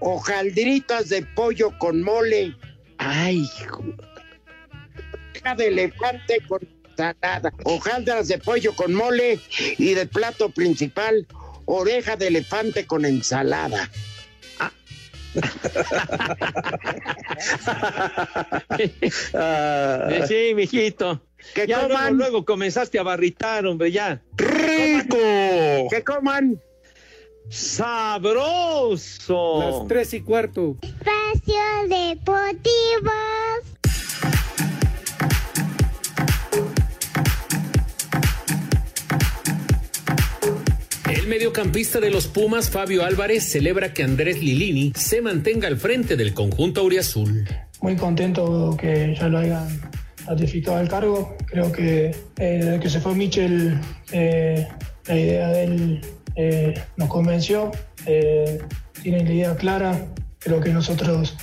Hojaldritas 0.00 1.08
de 1.08 1.22
pollo 1.22 1.76
con 1.78 2.02
mole. 2.02 2.54
Ay, 2.98 3.48
hijo. 3.60 3.82
Oreja 5.44 5.54
de 5.56 5.66
elefante 5.68 6.40
con 6.48 6.60
ensalada. 6.88 7.52
Hojaldras 7.64 8.28
de 8.28 8.38
pollo 8.38 8.74
con 8.74 8.94
mole 8.94 9.38
y 9.76 9.92
de 9.92 10.06
plato 10.06 10.48
principal, 10.48 11.26
oreja 11.66 12.16
de 12.16 12.28
elefante 12.28 12.86
con 12.86 13.04
ensalada. 13.04 13.90
ah, 19.34 20.08
sí, 20.26 20.54
mijito. 20.54 21.20
Que 21.54 21.66
ya 21.66 21.80
luego, 21.80 21.94
coman. 21.94 22.16
luego 22.16 22.44
comenzaste 22.46 22.98
a 22.98 23.02
barritar, 23.02 23.66
hombre, 23.66 23.92
ya. 23.92 24.22
rico. 24.36 25.18
Que 25.90 26.02
coman. 26.02 26.58
¡Sabroso! 27.50 28.98
Las 29.60 29.86
tres 29.88 30.14
y 30.14 30.22
cuarto. 30.22 30.78
Espacio 30.80 31.60
Deportivo. 31.88 33.12
El 41.24 41.30
mediocampista 41.30 42.00
de 42.00 42.10
los 42.10 42.26
Pumas, 42.26 42.68
Fabio 42.68 43.02
Álvarez, 43.02 43.44
celebra 43.44 43.94
que 43.94 44.02
Andrés 44.02 44.42
Lilini 44.42 44.92
se 44.94 45.22
mantenga 45.22 45.68
al 45.68 45.78
frente 45.78 46.16
del 46.16 46.34
conjunto 46.34 46.82
auriazul. 46.82 47.48
muy 47.80 47.96
contento 47.96 48.76
que 48.78 49.16
ya 49.18 49.28
lo 49.28 49.38
hayan 49.38 49.66
ratificado 50.26 50.78
el 50.80 50.88
cargo. 50.90 51.34
Creo 51.46 51.72
que 51.72 52.14
eh, 52.36 52.60
desde 52.62 52.78
que 52.78 52.90
se 52.90 53.00
fue 53.00 53.14
Michel, 53.14 53.80
eh, 54.12 54.68
la 55.06 55.18
idea 55.18 55.48
de 55.48 55.64
él 55.64 56.00
eh, 56.36 56.74
nos 56.98 57.08
convenció. 57.08 57.70
Eh, 58.04 58.58
tiene 59.02 59.24
la 59.24 59.32
idea 59.32 59.56
clara. 59.56 60.06
Creo 60.40 60.60
que 60.60 60.74
nosotros 60.74 61.38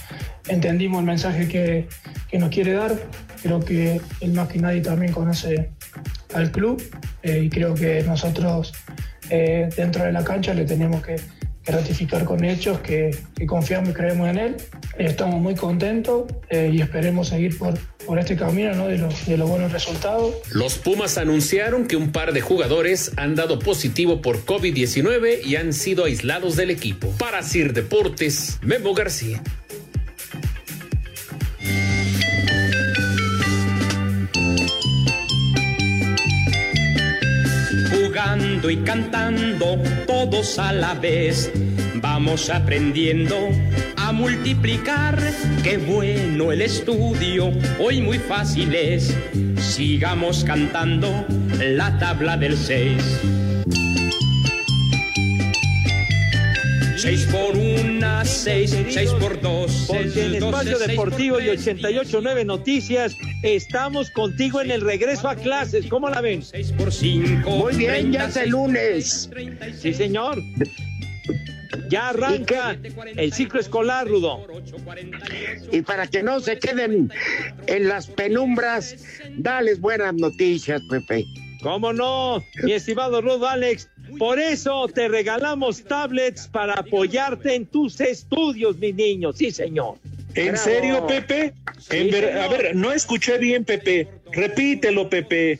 entendimos 0.47 0.99
el 0.99 1.07
mensaje 1.07 1.47
que, 1.47 1.87
que 2.29 2.37
nos 2.37 2.51
quiere 2.51 2.73
dar. 2.73 2.99
Creo 3.41 3.59
que 3.59 3.99
él 4.19 4.33
más 4.33 4.47
que 4.47 4.59
nadie 4.59 4.81
también 4.81 5.11
conoce 5.11 5.71
al 6.35 6.51
club 6.51 6.79
y 7.23 7.49
creo 7.49 7.73
que 7.73 8.03
nosotros 8.03 8.73
eh, 9.31 9.69
dentro 9.75 10.03
de 10.03 10.11
la 10.11 10.23
cancha 10.23 10.53
le 10.53 10.65
tenemos 10.65 11.01
que 11.01 11.15
que 11.63 11.71
ratificar 11.71 12.25
con 12.25 12.43
hechos 12.43 12.79
que, 12.79 13.15
que 13.35 13.45
confiamos 13.45 13.89
y 13.89 13.93
creemos 13.93 14.29
en 14.29 14.37
él. 14.37 14.55
Eh, 14.97 15.05
estamos 15.05 15.39
muy 15.39 15.55
contentos 15.55 16.25
eh, 16.49 16.71
y 16.73 16.81
esperemos 16.81 17.29
seguir 17.29 17.57
por, 17.57 17.77
por 18.05 18.17
este 18.19 18.35
camino 18.35 18.73
¿no? 18.73 18.87
de, 18.87 18.97
los, 18.97 19.25
de 19.25 19.37
los 19.37 19.49
buenos 19.49 19.71
resultados. 19.71 20.33
Los 20.51 20.77
Pumas 20.77 21.17
anunciaron 21.17 21.87
que 21.87 21.95
un 21.95 22.11
par 22.11 22.33
de 22.33 22.41
jugadores 22.41 23.11
han 23.17 23.35
dado 23.35 23.59
positivo 23.59 24.21
por 24.21 24.43
COVID-19 24.45 25.45
y 25.45 25.55
han 25.55 25.73
sido 25.73 26.05
aislados 26.05 26.55
del 26.55 26.71
equipo. 26.71 27.11
Para 27.19 27.43
Sir 27.43 27.73
Deportes, 27.73 28.59
Memo 28.63 28.93
García. 28.93 29.41
Jugando 38.21 38.69
y 38.69 38.77
cantando 38.77 39.81
todos 40.05 40.59
a 40.59 40.71
la 40.71 40.93
vez, 40.93 41.51
vamos 41.95 42.51
aprendiendo 42.51 43.35
a 43.97 44.11
multiplicar. 44.11 45.19
Qué 45.63 45.77
bueno 45.77 46.51
el 46.51 46.61
estudio, 46.61 47.51
hoy 47.79 47.99
muy 47.99 48.19
fácil 48.19 48.75
es. 48.75 49.17
Sigamos 49.57 50.43
cantando 50.43 51.25
la 51.59 51.97
tabla 51.97 52.37
del 52.37 52.55
6. 52.55 53.01
6 56.97 57.27
por 57.31 57.57
1, 57.57 58.25
6, 58.25 58.77
6 58.87 59.13
por 59.13 59.41
2. 59.41 59.85
Porque 59.87 60.25
en 60.27 60.35
Espacio 60.35 60.77
Deportivo 60.77 61.39
y 61.39 61.45
88.9 61.45 62.45
Noticias 62.45 63.17
estamos 63.43 64.11
contigo 64.11 64.61
en 64.61 64.71
el 64.71 64.81
regreso 64.81 65.27
a 65.27 65.35
clases. 65.35 65.87
¿Cómo 65.87 66.09
la 66.09 66.21
ven? 66.21 66.41
6 66.43 66.73
por 66.73 66.91
5. 66.91 67.49
Muy 67.49 67.75
bien, 67.75 68.11
ya 68.11 68.25
es 68.27 68.35
el 68.37 68.49
lunes. 68.49 69.29
Sí, 69.77 69.93
señor. 69.93 70.41
Ya 71.89 72.09
arranca 72.09 72.77
el 73.15 73.33
ciclo 73.33 73.59
escolar, 73.59 74.07
Rudo. 74.07 74.45
Y 75.71 75.81
para 75.81 76.07
que 76.07 76.23
no 76.23 76.39
se 76.39 76.59
queden 76.59 77.11
en 77.67 77.87
las 77.87 78.07
penumbras, 78.07 78.95
dales 79.37 79.79
buenas 79.79 80.13
noticias, 80.15 80.81
Pepe. 80.89 81.25
¿Cómo 81.61 81.93
no, 81.93 82.43
mi 82.63 82.73
estimado 82.73 83.21
Rudo 83.21 83.47
Alex? 83.47 83.89
Por 84.17 84.39
eso 84.39 84.87
te 84.87 85.07
regalamos 85.07 85.83
tablets 85.83 86.47
para 86.47 86.73
apoyarte 86.73 87.55
en 87.55 87.65
tus 87.65 88.01
estudios, 88.01 88.77
mi 88.77 88.91
niño. 88.91 89.31
Sí, 89.31 89.51
señor. 89.51 89.97
¿En 90.35 90.51
Bravo. 90.53 90.63
serio, 90.63 91.07
Pepe? 91.07 91.53
En 91.89 92.09
ver- 92.11 92.37
a 92.37 92.47
ver, 92.47 92.75
no 92.75 92.91
escuché 92.91 93.37
bien, 93.37 93.65
Pepe. 93.65 94.07
Repítelo, 94.31 95.09
Pepe. 95.09 95.59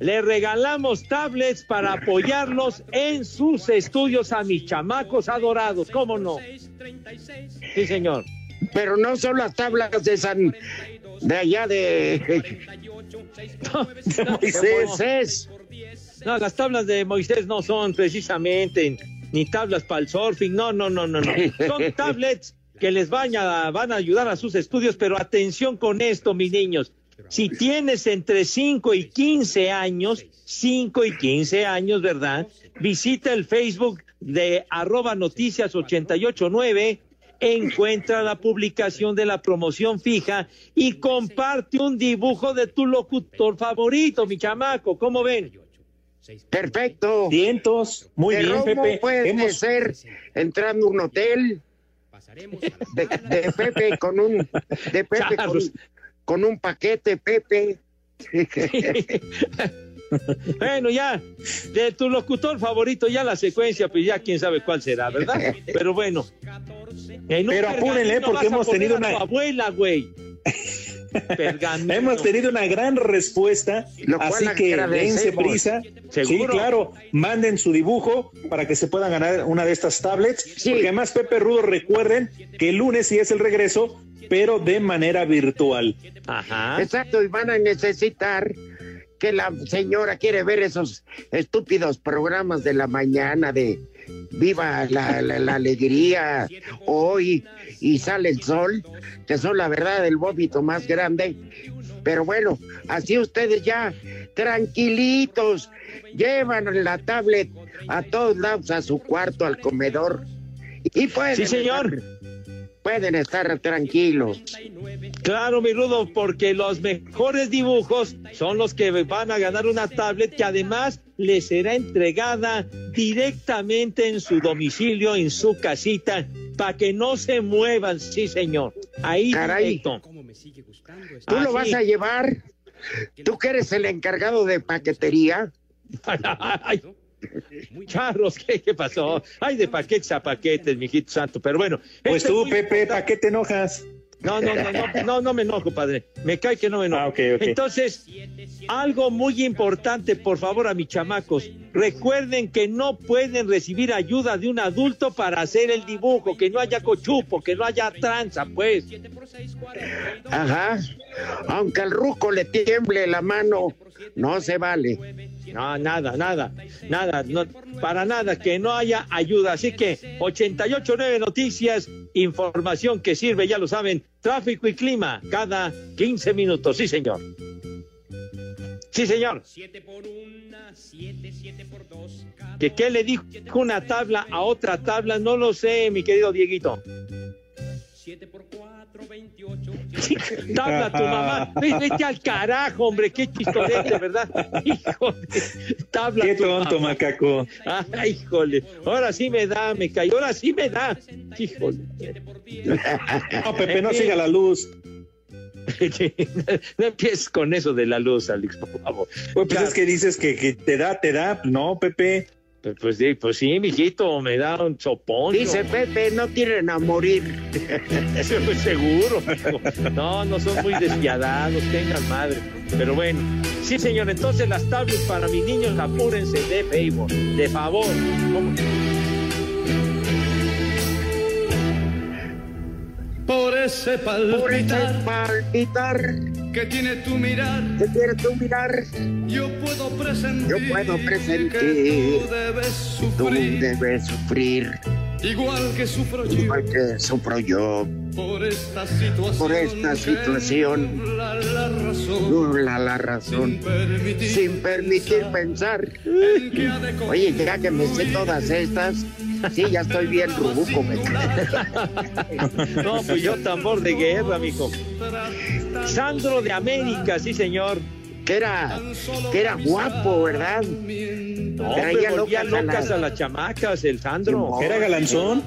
Le 0.00 0.22
regalamos 0.22 1.02
tablets 1.08 1.64
para 1.64 1.94
apoyarlos 1.94 2.84
en 2.92 3.24
sus 3.24 3.68
estudios 3.68 4.32
a 4.32 4.44
mis 4.44 4.64
chamacos 4.66 5.28
adorados. 5.28 5.90
¿Cómo 5.90 6.18
no? 6.18 6.36
Sí, 7.74 7.86
señor. 7.86 8.24
Pero 8.72 8.96
no 8.96 9.16
son 9.16 9.38
las 9.38 9.54
tablas 9.54 9.90
de 10.04 10.16
San. 10.16 10.54
de 11.20 11.36
allá 11.36 11.66
de. 11.66 12.42
De. 13.36 14.24
Moisés. 14.80 15.48
No, 16.24 16.38
las 16.38 16.54
tablas 16.54 16.86
de 16.86 17.04
Moisés 17.04 17.46
no 17.46 17.62
son 17.62 17.94
precisamente 17.94 18.96
ni 19.32 19.48
tablas 19.50 19.84
para 19.84 20.00
el 20.00 20.08
surfing, 20.08 20.52
no, 20.54 20.72
no, 20.72 20.90
no, 20.90 21.06
no, 21.06 21.20
no. 21.20 21.32
Son 21.66 21.92
tablets 21.92 22.54
que 22.78 22.90
les 22.90 23.08
van 23.10 23.34
a, 23.36 23.70
van 23.70 23.92
a 23.92 23.96
ayudar 23.96 24.28
a 24.28 24.36
sus 24.36 24.54
estudios, 24.54 24.96
pero 24.96 25.20
atención 25.20 25.76
con 25.76 26.00
esto, 26.00 26.34
mis 26.34 26.52
niños. 26.52 26.92
Si 27.28 27.48
tienes 27.48 28.06
entre 28.06 28.44
5 28.44 28.94
y 28.94 29.08
15 29.08 29.70
años, 29.70 30.24
5 30.44 31.04
y 31.04 31.16
15 31.18 31.66
años, 31.66 32.00
¿verdad? 32.00 32.46
Visita 32.80 33.32
el 33.32 33.44
Facebook 33.44 34.02
de 34.20 34.64
arroba 34.70 35.14
noticias 35.14 35.74
889, 35.74 37.00
encuentra 37.40 38.22
la 38.22 38.36
publicación 38.36 39.14
de 39.14 39.26
la 39.26 39.42
promoción 39.42 40.00
fija 40.00 40.48
y 40.74 40.94
comparte 40.94 41.78
un 41.78 41.98
dibujo 41.98 42.54
de 42.54 42.66
tu 42.68 42.86
locutor 42.86 43.56
favorito, 43.56 44.26
mi 44.26 44.38
chamaco. 44.38 44.96
¿Cómo 44.98 45.22
ven? 45.22 45.52
Perfecto. 46.50 47.28
Cientos. 47.30 48.10
Muy 48.14 48.36
bien, 48.36 48.62
Pepe. 48.64 48.98
puede 48.98 49.30
Hemos- 49.30 49.58
ser 49.58 49.94
entrando 50.34 50.86
a 50.86 50.90
un 50.90 51.00
hotel. 51.00 51.62
De, 52.94 53.06
de 53.06 53.52
Pepe 53.52 53.98
con 53.98 54.18
un. 54.20 54.48
De 54.92 55.04
Pepe 55.04 55.36
con, 56.24 56.44
un 56.44 56.58
paquete, 56.58 57.16
Pepe. 57.16 57.78
Bueno, 60.58 60.88
ya, 60.88 61.20
de 61.74 61.92
tu 61.92 62.08
locutor 62.08 62.58
favorito, 62.58 63.08
ya 63.08 63.24
la 63.24 63.36
secuencia, 63.36 63.88
pues 63.88 64.06
ya 64.06 64.18
quién 64.18 64.38
sabe 64.38 64.64
cuál 64.64 64.80
será, 64.80 65.10
¿verdad? 65.10 65.54
Pero 65.66 65.92
bueno. 65.92 66.26
En 67.28 67.46
un 67.46 67.54
Pero 67.54 67.68
apúrenle, 67.68 68.20
porque 68.22 68.46
hemos 68.46 68.70
tenido 68.70 68.96
una- 68.96 69.18
abuela, 69.18 69.70
güey. 69.70 70.08
Pergamino. 71.36 71.94
Hemos 71.94 72.22
tenido 72.22 72.50
una 72.50 72.66
gran 72.66 72.96
respuesta, 72.96 73.86
Lo 74.06 74.18
cual 74.18 74.48
así 74.48 74.56
que 74.56 74.76
dense 74.76 75.32
prisa. 75.32 75.80
Sí, 76.10 76.44
claro, 76.48 76.92
manden 77.12 77.58
su 77.58 77.72
dibujo 77.72 78.32
para 78.48 78.66
que 78.66 78.76
se 78.76 78.88
puedan 78.88 79.10
ganar 79.10 79.44
una 79.44 79.64
de 79.64 79.72
estas 79.72 80.00
tablets. 80.00 80.42
Sí. 80.42 80.70
Porque 80.70 80.88
además, 80.88 81.12
Pepe 81.12 81.38
Rudo, 81.38 81.62
recuerden 81.62 82.30
que 82.58 82.70
el 82.70 82.76
lunes 82.76 83.06
sí 83.06 83.18
es 83.18 83.30
el 83.30 83.38
regreso, 83.38 84.02
pero 84.28 84.58
de 84.58 84.80
manera 84.80 85.24
virtual. 85.24 85.96
Ajá. 86.26 86.82
Exacto, 86.82 87.22
y 87.22 87.28
van 87.28 87.50
a 87.50 87.58
necesitar 87.58 88.52
que 89.18 89.32
la 89.32 89.52
señora 89.66 90.16
quiere 90.16 90.42
ver 90.44 90.60
esos 90.60 91.04
estúpidos 91.32 91.98
programas 91.98 92.62
de 92.64 92.74
la 92.74 92.86
mañana 92.86 93.52
de 93.52 93.80
Viva 94.30 94.86
la, 94.90 95.20
la- 95.22 95.38
la 95.38 95.54
alegría 95.56 96.48
hoy 96.86 97.44
y 97.80 97.98
sale 97.98 98.30
el 98.30 98.42
sol, 98.42 98.84
que 99.26 99.38
son 99.38 99.56
la 99.56 99.68
verdad 99.68 100.06
el 100.06 100.16
vómito 100.16 100.62
más 100.62 100.86
grande. 100.86 101.36
Pero 102.02 102.24
bueno, 102.24 102.58
así 102.88 103.18
ustedes 103.18 103.62
ya 103.62 103.92
tranquilitos, 104.34 105.70
llevan 106.14 106.66
la 106.84 106.98
tablet 106.98 107.50
a 107.88 108.02
todos 108.02 108.36
lados, 108.36 108.70
a 108.70 108.82
su 108.82 108.98
cuarto, 108.98 109.44
al 109.46 109.58
comedor. 109.60 110.24
Y 110.94 111.08
pueden 111.08 111.36
Sí, 111.36 111.46
señor. 111.46 112.02
Pueden 112.82 113.14
estar 113.14 113.58
tranquilos. 113.60 114.42
Claro, 115.22 115.60
mi 115.60 115.72
Rudo, 115.72 116.12
porque 116.12 116.54
los 116.54 116.80
mejores 116.80 117.50
dibujos 117.50 118.16
son 118.32 118.58
los 118.58 118.74
que 118.74 118.90
van 119.02 119.30
a 119.30 119.38
ganar 119.38 119.66
una 119.66 119.88
tablet 119.88 120.34
que 120.36 120.44
además 120.44 121.00
les 121.16 121.48
será 121.48 121.74
entregada 121.74 122.62
directamente 122.94 124.08
en 124.08 124.20
su 124.20 124.40
domicilio, 124.40 125.16
en 125.16 125.30
su 125.30 125.58
casita, 125.58 126.26
para 126.56 126.76
que 126.76 126.92
no 126.92 127.16
se 127.16 127.40
muevan, 127.40 128.00
sí, 128.00 128.28
señor. 128.28 128.74
Ahí 129.02 129.32
Caray. 129.32 129.64
directo. 129.64 130.00
¿Tú 131.26 131.34
lo 131.34 131.56
Así. 131.58 131.70
vas 131.70 131.74
a 131.74 131.82
llevar? 131.82 132.36
¿Tú 133.24 133.38
que 133.38 133.48
eres 133.48 133.72
el 133.72 133.84
encargado 133.84 134.44
de 134.44 134.60
paquetería? 134.60 135.52
Ay, 136.04 136.82
charros, 137.86 138.38
¿qué, 138.38 138.60
qué 138.60 138.74
pasó? 138.74 139.22
Ay, 139.40 139.56
de 139.56 139.68
paquetes 139.68 140.10
a 140.12 140.22
paquetes, 140.22 140.76
mijito 140.76 141.10
santo. 141.10 141.40
Pero 141.40 141.58
bueno. 141.58 141.80
Pues 142.02 142.22
esto 142.22 142.28
es 142.28 142.44
tú, 142.44 142.44
Pepe, 142.44 142.58
importante. 142.58 142.86
¿para 142.86 143.04
qué 143.06 143.16
te 143.16 143.28
enojas? 143.28 143.84
No, 144.20 144.40
no, 144.40 144.52
no, 144.52 144.72
no, 144.72 145.02
no, 145.04 145.20
no 145.20 145.34
me 145.34 145.42
enojo, 145.42 145.70
padre. 145.70 146.04
Me 146.24 146.40
cae 146.40 146.56
que 146.56 146.68
no 146.68 146.80
me 146.80 146.86
enojo. 146.86 147.14
Ah. 147.16 147.36
Entonces, 147.40 148.04
algo 148.66 149.10
muy 149.10 149.44
importante, 149.44 150.16
por 150.16 150.38
favor, 150.38 150.66
a 150.66 150.74
mis 150.74 150.88
chamacos. 150.88 151.48
Recuerden 151.72 152.50
que 152.50 152.66
no 152.66 152.98
pueden 152.98 153.48
recibir 153.48 153.92
ayuda 153.92 154.36
de 154.36 154.48
un 154.48 154.58
adulto 154.58 155.12
para 155.12 155.40
hacer 155.40 155.70
el 155.70 155.86
dibujo, 155.86 156.36
que 156.36 156.50
no 156.50 156.58
haya 156.58 156.80
cochupo, 156.80 157.40
que 157.40 157.54
no 157.54 157.64
haya 157.64 157.92
tranza, 157.92 158.44
pues. 158.44 158.86
Ajá. 160.24 160.80
Aunque 161.46 161.80
al 161.80 161.92
ruco 161.92 162.32
le 162.32 162.44
tiemble 162.44 163.06
la 163.06 163.22
mano, 163.22 163.68
no 164.14 164.40
se 164.40 164.58
vale. 164.58 164.98
No, 165.52 165.78
nada, 165.78 166.16
nada, 166.16 166.52
nada, 166.88 167.24
para 167.80 168.04
nada, 168.04 168.38
que 168.38 168.58
no 168.58 168.72
haya 168.72 169.06
ayuda. 169.10 169.52
Así 169.52 169.72
que 169.72 170.16
889 170.20 171.18
Noticias, 171.18 171.88
información 172.14 173.00
que 173.00 173.14
sirve, 173.14 173.48
ya 173.48 173.58
lo 173.58 173.68
saben, 173.68 174.04
tráfico 174.20 174.68
y 174.68 174.74
clima 174.74 175.22
cada 175.30 175.72
15 175.96 176.34
minutos. 176.34 176.76
Sí, 176.76 176.88
señor. 176.88 177.20
Sí, 178.90 179.06
señor. 179.06 179.42
¿Que 182.58 182.74
qué 182.74 182.90
le 182.90 183.04
dijo 183.04 183.24
una 183.54 183.86
tabla 183.86 184.26
a 184.30 184.40
otra 184.40 184.82
tabla? 184.82 185.18
No 185.18 185.36
lo 185.36 185.54
sé, 185.54 185.90
mi 185.90 186.02
querido 186.02 186.32
Dieguito. 186.32 186.82
Tabla 190.54 190.90
tu 190.90 191.02
mamá. 191.04 191.52
Ve- 191.60 191.78
Vete 191.78 192.04
al 192.04 192.20
carajo, 192.20 192.88
hombre. 192.88 193.10
Qué 193.10 193.26
chistorete, 193.30 193.98
¿verdad? 193.98 194.28
Híjole. 194.64 195.28
Tabla 195.90 196.24
Qué 196.24 196.30
a 196.32 196.36
tu 196.36 196.42
tonto, 196.44 196.74
mamá. 196.76 196.88
macaco. 196.90 197.46
Ay, 197.92 198.10
híjole. 198.10 198.62
Ahora 198.84 199.12
sí 199.12 199.30
me 199.30 199.46
da, 199.46 199.74
me 199.74 199.90
cayó. 199.90 200.14
Ahora 200.14 200.32
sí 200.32 200.52
me 200.52 200.68
da. 200.68 200.98
Híjole. 201.38 201.78
No, 203.44 203.54
Pepe, 203.56 203.82
no 203.82 203.92
siga 203.92 204.16
la 204.16 204.26
luz. 204.26 204.68
no 206.78 206.86
empieces 206.86 207.28
con 207.28 207.52
eso 207.54 207.74
de 207.74 207.86
la 207.86 207.98
luz, 207.98 208.30
Alex, 208.30 208.56
por 208.56 208.68
favor. 208.82 209.08
Pues, 209.34 209.48
pues 209.48 209.60
es 209.62 209.74
que 209.74 209.84
dices 209.84 210.16
que, 210.16 210.34
que 210.34 210.54
te 210.54 210.76
da, 210.76 210.98
te 211.00 211.12
da. 211.12 211.40
No, 211.44 211.78
Pepe. 211.78 212.26
Pues, 212.60 212.74
pues, 212.80 212.96
sí, 212.98 213.14
pues 213.14 213.38
sí, 213.38 213.60
mijito, 213.60 214.20
me 214.20 214.36
da 214.36 214.56
un 214.56 214.78
sopón. 214.80 215.32
Dice 215.32 215.64
Pepe, 215.64 216.10
no 216.10 216.26
tienen 216.26 216.68
a 216.70 216.78
morir. 216.78 217.22
Eso 218.16 218.36
es 218.36 218.58
seguro. 218.58 219.20
mijo. 219.20 219.90
No, 219.90 220.24
no 220.24 220.40
son 220.40 220.60
muy 220.62 220.74
despiadados, 220.74 221.62
tengan 221.70 222.08
madre. 222.08 222.38
Pero 222.76 222.96
bueno, 222.96 223.20
sí, 223.62 223.78
señor, 223.78 224.10
entonces 224.10 224.48
las 224.48 224.68
tablets 224.68 225.02
para 225.02 225.28
mis 225.28 225.44
niños, 225.44 225.78
apúrense 225.78 226.40
de 226.42 226.64
favor, 226.64 227.10
de 227.10 227.48
favor. 227.48 227.86
¿Cómo? 228.32 228.54
Por 233.26 233.56
ese 233.56 233.98
Por 233.98 234.52
ese 234.52 234.64
palpitar 234.64 235.04
palpitar 235.04 236.00
que 236.58 236.66
tiene 236.66 236.96
tu 236.96 237.16
mirar, 237.16 237.62
que 237.78 237.86
quiere 237.86 238.14
tu 238.16 238.34
mirar, 238.34 238.82
yo 239.28 239.48
puedo 239.60 239.90
presentir, 239.90 240.48
yo 240.48 240.56
puedo 240.68 240.98
presentir 241.04 241.52
que 241.52 242.20
tú 242.20 242.34
debes 242.34 242.96
tú 242.98 243.06
sufrir, 243.16 243.60
debes 243.60 244.06
sufrir, 244.06 244.80
igual 245.22 245.72
que 245.76 245.86
sufro 245.86 246.26
yo, 246.26 246.32
igual 246.32 246.64
que 246.64 246.98
sufro 246.98 247.38
yo. 247.38 247.86
Por 248.16 248.42
esta 248.44 248.84
situación, 248.88 249.38
por 249.38 249.52
esta 249.52 249.94
situación. 249.94 250.96
nubla 250.96 251.34
la 251.36 251.68
razón, 251.68 252.30
Nubla 252.30 252.78
la 252.80 252.98
razón, 252.98 253.58
permitir 253.58 254.28
sin 254.28 254.60
permitir 254.60 255.26
pensar. 255.32 255.88
de 255.88 256.94
Oye, 257.08 257.32
ya 257.34 257.58
que 257.58 257.70
me 257.70 257.86
sé 257.86 258.06
todas 258.06 258.50
estas, 258.50 259.04
sí, 259.52 259.64
ya 259.70 259.82
estoy 259.82 260.08
bien 260.08 260.30
rubuco. 260.36 260.84
No, 262.82 263.02
pues 263.02 263.22
yo 263.22 263.36
tambor 263.36 263.80
de 263.80 263.94
guerra, 263.94 264.38
mijo. 264.38 264.70
Sandro 265.88 266.42
de 266.42 266.52
América, 266.52 267.18
sí, 267.18 267.34
señor. 267.34 267.78
Que 268.24 268.36
era, 268.36 268.78
que 269.32 269.40
era 269.40 269.54
guapo, 269.54 270.24
¿verdad? 270.24 270.60
No, 270.62 271.74
Traía 271.74 272.10
locas 272.10 272.40
a 272.40 272.44
locas 272.44 272.88
la- 272.90 272.94
a 272.94 272.98
las 272.98 273.14
chamacas, 273.14 273.84
el 273.84 273.98
Sandro. 274.00 274.60
¿Era 274.60 274.76
galanzón? 274.78 275.42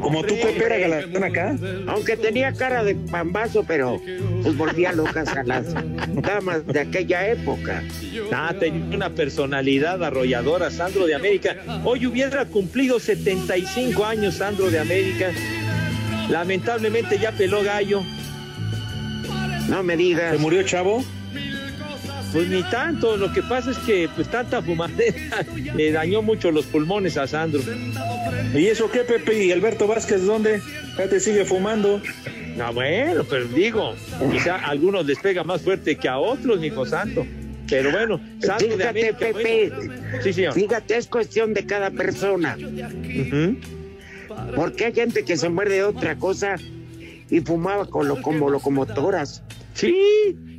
Como 0.00 0.22
tú, 0.24 0.34
Pepe, 0.40 0.64
era 0.64 0.78
galanzón 0.78 1.22
acá. 1.22 1.54
Aunque 1.86 2.16
tenía 2.16 2.54
cara 2.54 2.82
de 2.82 2.94
pambazo, 2.94 3.62
pero 3.68 4.00
pues 4.42 4.56
volvía 4.56 4.92
locas 4.92 5.28
a 5.36 5.42
las 5.44 5.66
damas 6.14 6.66
de 6.66 6.80
aquella 6.80 7.28
época. 7.28 7.82
Ah, 8.32 8.54
tenía 8.58 8.96
una 8.96 9.10
personalidad 9.10 10.02
arrolladora, 10.02 10.70
Sandro 10.70 11.06
de 11.06 11.14
América. 11.16 11.56
Hoy 11.84 12.06
hubiera 12.06 12.46
cumplido 12.46 12.98
75 12.98 14.02
años, 14.06 14.36
Sandro 14.36 14.70
de 14.70 14.78
América. 14.78 15.30
Lamentablemente 16.30 17.18
ya 17.18 17.32
peló 17.32 17.62
gallo. 17.62 18.02
No 19.68 19.82
me 19.82 19.96
digas. 19.96 20.32
¿Se 20.32 20.38
murió 20.38 20.62
chavo? 20.62 21.04
Pues 22.32 22.48
ni 22.48 22.62
tanto, 22.64 23.16
lo 23.16 23.32
que 23.32 23.42
pasa 23.44 23.70
es 23.70 23.78
que 23.78 24.08
pues 24.14 24.28
tanta 24.28 24.60
fumadera 24.60 25.46
le 25.76 25.92
dañó 25.92 26.20
mucho 26.20 26.50
los 26.50 26.66
pulmones 26.66 27.16
a 27.16 27.28
Sandro. 27.28 27.60
¿Y 28.52 28.66
eso 28.66 28.90
qué, 28.90 29.00
Pepe? 29.00 29.44
¿Y 29.44 29.52
Alberto 29.52 29.86
Vázquez 29.86 30.24
dónde? 30.24 30.60
Ya 30.98 31.08
te 31.08 31.20
sigue 31.20 31.44
fumando. 31.44 32.02
Ah, 32.60 32.70
bueno, 32.70 33.24
pero 33.24 33.46
digo, 33.46 33.94
quizá 34.32 34.56
a 34.56 34.70
algunos 34.70 35.06
les 35.06 35.18
pega 35.18 35.44
más 35.44 35.62
fuerte 35.62 35.96
que 35.96 36.08
a 36.08 36.18
otros, 36.18 36.62
hijo 36.62 36.84
santo. 36.84 37.24
Pero 37.68 37.90
bueno, 37.92 38.20
Sandro 38.40 38.68
de 38.68 38.74
Fíjate, 38.74 38.88
América. 38.88 39.18
Pepe. 39.18 39.72
bueno. 39.74 39.92
Sí, 40.22 40.32
señor. 40.32 40.54
Fíjate, 40.54 40.96
es 40.96 41.06
cuestión 41.06 41.54
de 41.54 41.64
cada 41.66 41.90
persona. 41.90 42.56
Porque 44.54 44.86
hay 44.86 44.92
gente 44.92 45.24
que 45.24 45.36
se 45.36 45.48
muere 45.48 45.74
de 45.74 45.84
otra 45.84 46.16
cosa 46.16 46.56
y 47.30 47.40
fumaba 47.40 47.86
con 47.86 48.08
lo, 48.08 48.20
como 48.22 48.50
locomotoras. 48.50 49.42
Sí, 49.74 49.94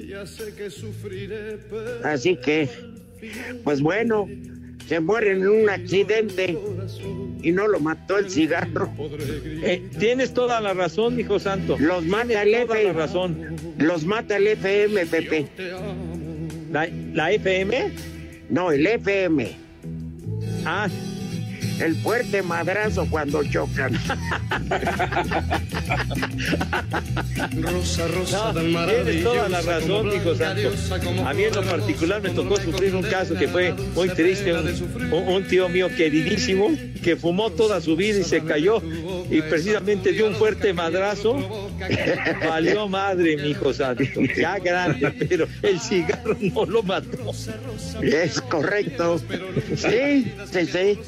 Ya 0.10 0.26
sé 0.26 0.54
que 0.56 0.70
sufriré, 0.70 1.58
pero 1.70 2.06
Así 2.06 2.36
que, 2.38 2.70
pues 3.64 3.82
bueno, 3.82 4.28
se 4.88 5.00
muere 5.00 5.32
en 5.32 5.48
un 5.48 5.70
accidente 5.70 6.58
y 7.42 7.52
no 7.52 7.68
lo 7.68 7.80
mató 7.80 8.18
el 8.18 8.30
cigarro. 8.30 8.92
eh, 9.64 9.90
tienes 10.00 10.34
toda 10.34 10.60
la 10.62 10.74
razón, 10.74 11.20
hijo 11.20 11.40
santo. 11.40 11.78
Los 11.80 12.04
mata 12.06 12.42
el 12.44 12.50
Tienes 12.50 12.68
toda 12.68 12.76
la 12.84 12.90
F. 12.90 12.94
razón. 12.94 13.56
Los 13.78 14.06
mata 14.06 14.38
el 14.38 14.48
FM, 14.48 15.06
Pepe. 15.06 15.48
¿La, 16.72 16.88
la 17.14 17.32
FM? 17.32 17.92
No, 18.50 18.72
el 18.72 18.86
FM. 18.86 19.56
Ah, 20.66 20.88
El 21.80 21.96
fuerte 21.98 22.42
madrazo 22.42 23.06
cuando 23.10 23.44
chocan. 23.44 23.94
Rosa, 27.62 28.08
rosa 28.08 28.54
No, 28.54 28.54
tan 28.54 28.88
tienes 28.88 29.24
toda 29.24 29.50
la 29.50 29.62
razón, 29.62 30.12
hijo 30.14 30.36
santo. 30.36 30.70
A 31.26 31.34
mí 31.34 31.44
en 31.44 31.56
lo 31.56 31.64
particular 31.64 32.22
me 32.22 32.30
tocó 32.30 32.58
sufrir 32.58 32.96
un 32.96 33.04
caso 33.04 33.36
que 33.36 33.48
fue 33.48 33.74
muy 33.96 34.10
triste. 34.10 34.54
un- 34.54 34.66
un 35.12 35.48
tío 35.48 35.70
mío 35.70 35.90
queridísimo 35.96 36.70
que 37.04 37.16
fumó 37.16 37.50
toda 37.52 37.82
su 37.82 37.96
vida 37.96 38.20
y 38.20 38.24
se 38.24 38.42
cayó 38.42 38.82
y 39.30 39.42
precisamente 39.42 40.12
dio 40.12 40.28
un 40.28 40.36
fuerte 40.36 40.74
madrazo. 40.74 41.65
Valió 42.48 42.88
madre, 42.88 43.38
mi 43.38 43.50
hijo 43.50 43.74
santo. 43.74 44.04
Ya 44.38 44.60
grande, 44.60 45.12
pero 45.28 45.48
el 45.62 45.80
cigarro 45.80 46.38
no 46.40 46.66
lo 46.66 46.84
mató. 46.84 47.32
Es 48.02 48.42
correcto. 48.42 49.20
Sí, 49.76 50.34
sí, 50.52 50.66
sí. 50.66 51.00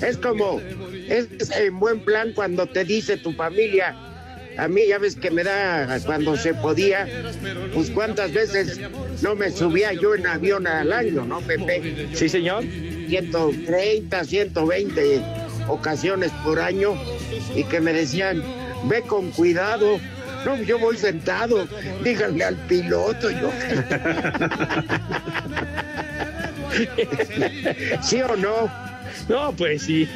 Es 0.00 0.16
como, 0.16 0.60
es 1.08 1.28
en 1.56 1.78
buen 1.78 2.00
plan 2.00 2.32
cuando 2.32 2.66
te 2.66 2.84
dice 2.84 3.16
tu 3.16 3.32
familia. 3.32 3.96
A 4.58 4.68
mí 4.68 4.82
ya 4.88 4.98
ves 4.98 5.16
que 5.16 5.30
me 5.30 5.44
da 5.44 5.98
cuando 6.04 6.36
se 6.36 6.52
podía, 6.54 7.06
pues 7.72 7.90
cuántas 7.90 8.32
veces 8.32 8.80
no 9.22 9.34
me 9.34 9.50
subía 9.50 9.92
yo 9.92 10.14
en 10.14 10.26
avión 10.26 10.66
al 10.66 10.92
año, 10.92 11.24
¿no, 11.24 11.40
Pepe? 11.40 12.08
Sí, 12.14 12.28
señor. 12.28 12.64
130, 13.08 14.24
120 14.24 15.22
ocasiones 15.68 16.30
por 16.44 16.60
año 16.60 16.94
y 17.54 17.64
que 17.64 17.80
me 17.80 17.92
decían, 17.92 18.42
ve 18.84 19.02
con 19.02 19.30
cuidado. 19.30 20.00
No, 20.44 20.56
yo 20.62 20.78
voy 20.78 20.96
sentado, 20.96 21.68
díganle 22.02 22.44
al 22.44 22.56
piloto, 22.56 23.30
yo. 23.30 23.50
¿Sí 28.02 28.22
o 28.22 28.36
no? 28.36 28.72
No, 29.28 29.52
pues 29.52 29.82
sí. 29.82 30.08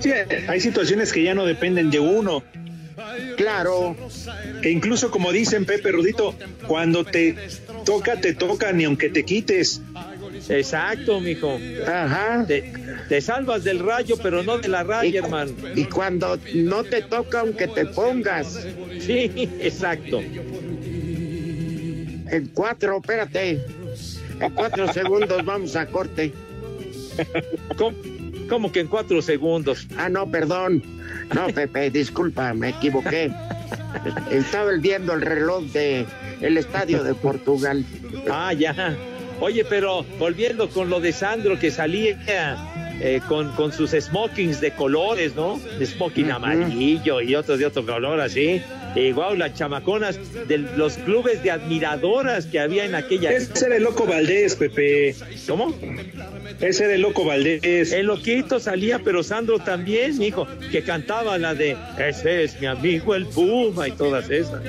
Sí, 0.00 0.10
hay 0.48 0.60
situaciones 0.60 1.12
que 1.12 1.22
ya 1.22 1.34
no 1.34 1.46
dependen 1.46 1.90
de 1.90 1.98
uno. 1.98 2.42
Claro, 3.36 3.96
Que 4.62 4.70
incluso, 4.70 5.10
como 5.10 5.32
dicen 5.32 5.64
Pepe 5.64 5.92
Rudito, 5.92 6.34
cuando 6.66 7.04
te 7.04 7.36
toca, 7.84 8.20
te 8.20 8.34
toca, 8.34 8.72
ni 8.72 8.84
aunque 8.84 9.10
te 9.10 9.24
quites. 9.24 9.80
Exacto, 10.48 11.20
mijo. 11.20 11.58
ajá. 11.86 12.44
Te, 12.46 12.72
te 13.08 13.20
salvas 13.20 13.64
del 13.64 13.78
rayo, 13.80 14.16
pero 14.22 14.42
no 14.42 14.58
de 14.58 14.68
la 14.68 14.82
raya, 14.82 15.08
Y, 15.08 15.16
hermano. 15.16 15.52
y 15.74 15.84
cuando 15.84 16.38
no 16.54 16.82
te 16.84 17.02
toca, 17.02 17.40
aunque 17.40 17.68
te 17.68 17.86
pongas 17.86 18.66
Sí, 19.00 19.30
exacto. 19.60 20.20
en 22.30 22.50
cuatro, 22.54 22.96
espérate, 22.98 23.60
en 24.40 24.50
cuatro 24.54 24.92
segundos 24.92 25.44
vamos 25.44 25.76
a 25.76 25.86
corte. 25.86 26.32
¿Cómo, 27.76 27.96
cómo 28.48 28.72
que 28.72 28.80
en 28.80 28.88
cuatro 28.88 29.22
segundos? 29.22 29.86
Ah, 29.96 30.08
no, 30.08 30.30
perdón. 30.30 30.82
No, 31.34 31.46
Pepe, 31.48 31.90
disculpa, 31.90 32.52
me 32.54 32.70
equivoqué. 32.70 33.32
Estaba 34.30 34.72
viendo 34.72 35.14
el 35.14 35.22
reloj 35.22 35.64
de 35.72 36.04
el 36.40 36.58
estadio 36.58 37.02
de 37.02 37.14
Portugal. 37.14 37.84
Ah, 38.30 38.52
ya. 38.52 38.94
Oye, 39.40 39.64
pero 39.64 40.04
volviendo 40.18 40.68
con 40.68 40.88
lo 40.88 41.00
de 41.00 41.12
Sandro 41.12 41.58
que 41.58 41.70
salía 41.70 42.16
eh, 43.00 43.20
con, 43.28 43.52
con 43.52 43.72
sus 43.72 43.90
smokings 43.90 44.60
de 44.60 44.72
colores, 44.72 45.34
¿no? 45.34 45.60
De 45.78 45.84
smoking 45.84 46.30
amarillo 46.30 47.20
y 47.20 47.34
otros 47.34 47.58
de 47.58 47.66
otro 47.66 47.84
color 47.84 48.20
así. 48.20 48.62
Y 48.96 49.12
wow, 49.12 49.34
las 49.34 49.52
chamaconas 49.54 50.18
de 50.48 50.56
los 50.56 50.94
clubes 50.94 51.42
de 51.42 51.50
admiradoras 51.50 52.46
que 52.46 52.58
había 52.58 52.86
en 52.86 52.94
aquella 52.94 53.30
Ese 53.30 53.66
era 53.66 53.76
el 53.76 53.82
loco 53.82 54.06
Valdés, 54.06 54.56
Pepe. 54.56 55.14
¿Cómo? 55.46 55.74
Ese 56.60 56.84
era 56.84 56.94
el 56.94 57.02
loco 57.02 57.24
Valdés. 57.24 57.92
El 57.92 58.06
loquito 58.06 58.58
salía, 58.58 58.98
pero 58.98 59.22
Sandro 59.22 59.58
también, 59.58 60.20
hijo, 60.22 60.46
que 60.72 60.82
cantaba 60.82 61.36
la 61.36 61.54
de 61.54 61.76
Ese 61.98 62.44
es 62.44 62.58
mi 62.58 62.66
amigo 62.66 63.14
el 63.14 63.26
Puma 63.26 63.86
y 63.86 63.92
todas 63.92 64.30
esas. 64.30 64.62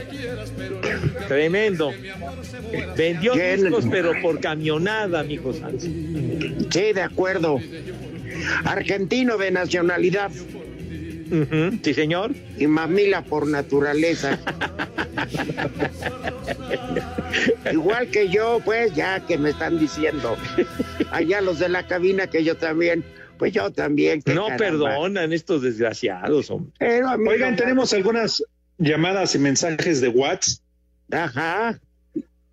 Tremendo. 1.30 1.94
Vendió 2.98 3.34
discos, 3.34 3.86
pero 3.90 4.12
por 4.22 4.42
camionada, 4.42 5.24
mijo 5.24 5.54
Santos. 5.54 5.84
Sí, 5.84 6.94
de 6.94 7.02
acuerdo. 7.02 7.62
Argentino 8.66 9.38
de 9.38 9.52
nacionalidad 9.52 10.32
Sí, 11.84 11.94
señor. 11.94 12.34
y 12.58 12.68
mamila 12.68 13.24
por 13.24 13.48
naturaleza. 13.48 14.40
Igual 17.72 18.10
que 18.10 18.30
yo, 18.30 18.62
pues 18.64 18.94
ya 18.96 19.20
que 19.26 19.38
me 19.38 19.50
están 19.52 19.80
diciendo. 19.80 20.38
Allá 21.12 21.42
los 21.42 21.60
de 21.60 21.70
la 21.70 21.86
cabina 21.88 22.28
que 22.28 22.44
yo 22.44 22.56
también, 22.56 23.04
pues 23.38 23.54
yo 23.54 23.72
también. 23.72 24.22
No 24.26 24.48
caramba. 24.48 24.58
perdonan 24.58 25.34
estos 25.34 25.62
desgraciados, 25.62 26.50
hombre. 26.50 26.72
Pero 26.80 27.10
a 27.10 27.18
mí 27.18 27.28
Oigan, 27.30 27.52
no- 27.52 27.58
tenemos 27.58 27.94
algunas 27.94 28.44
llamadas 28.78 29.36
y 29.36 29.40
mensajes 29.40 30.02
de 30.02 30.08
WhatsApp 30.10 30.60
Ajá. 31.12 31.80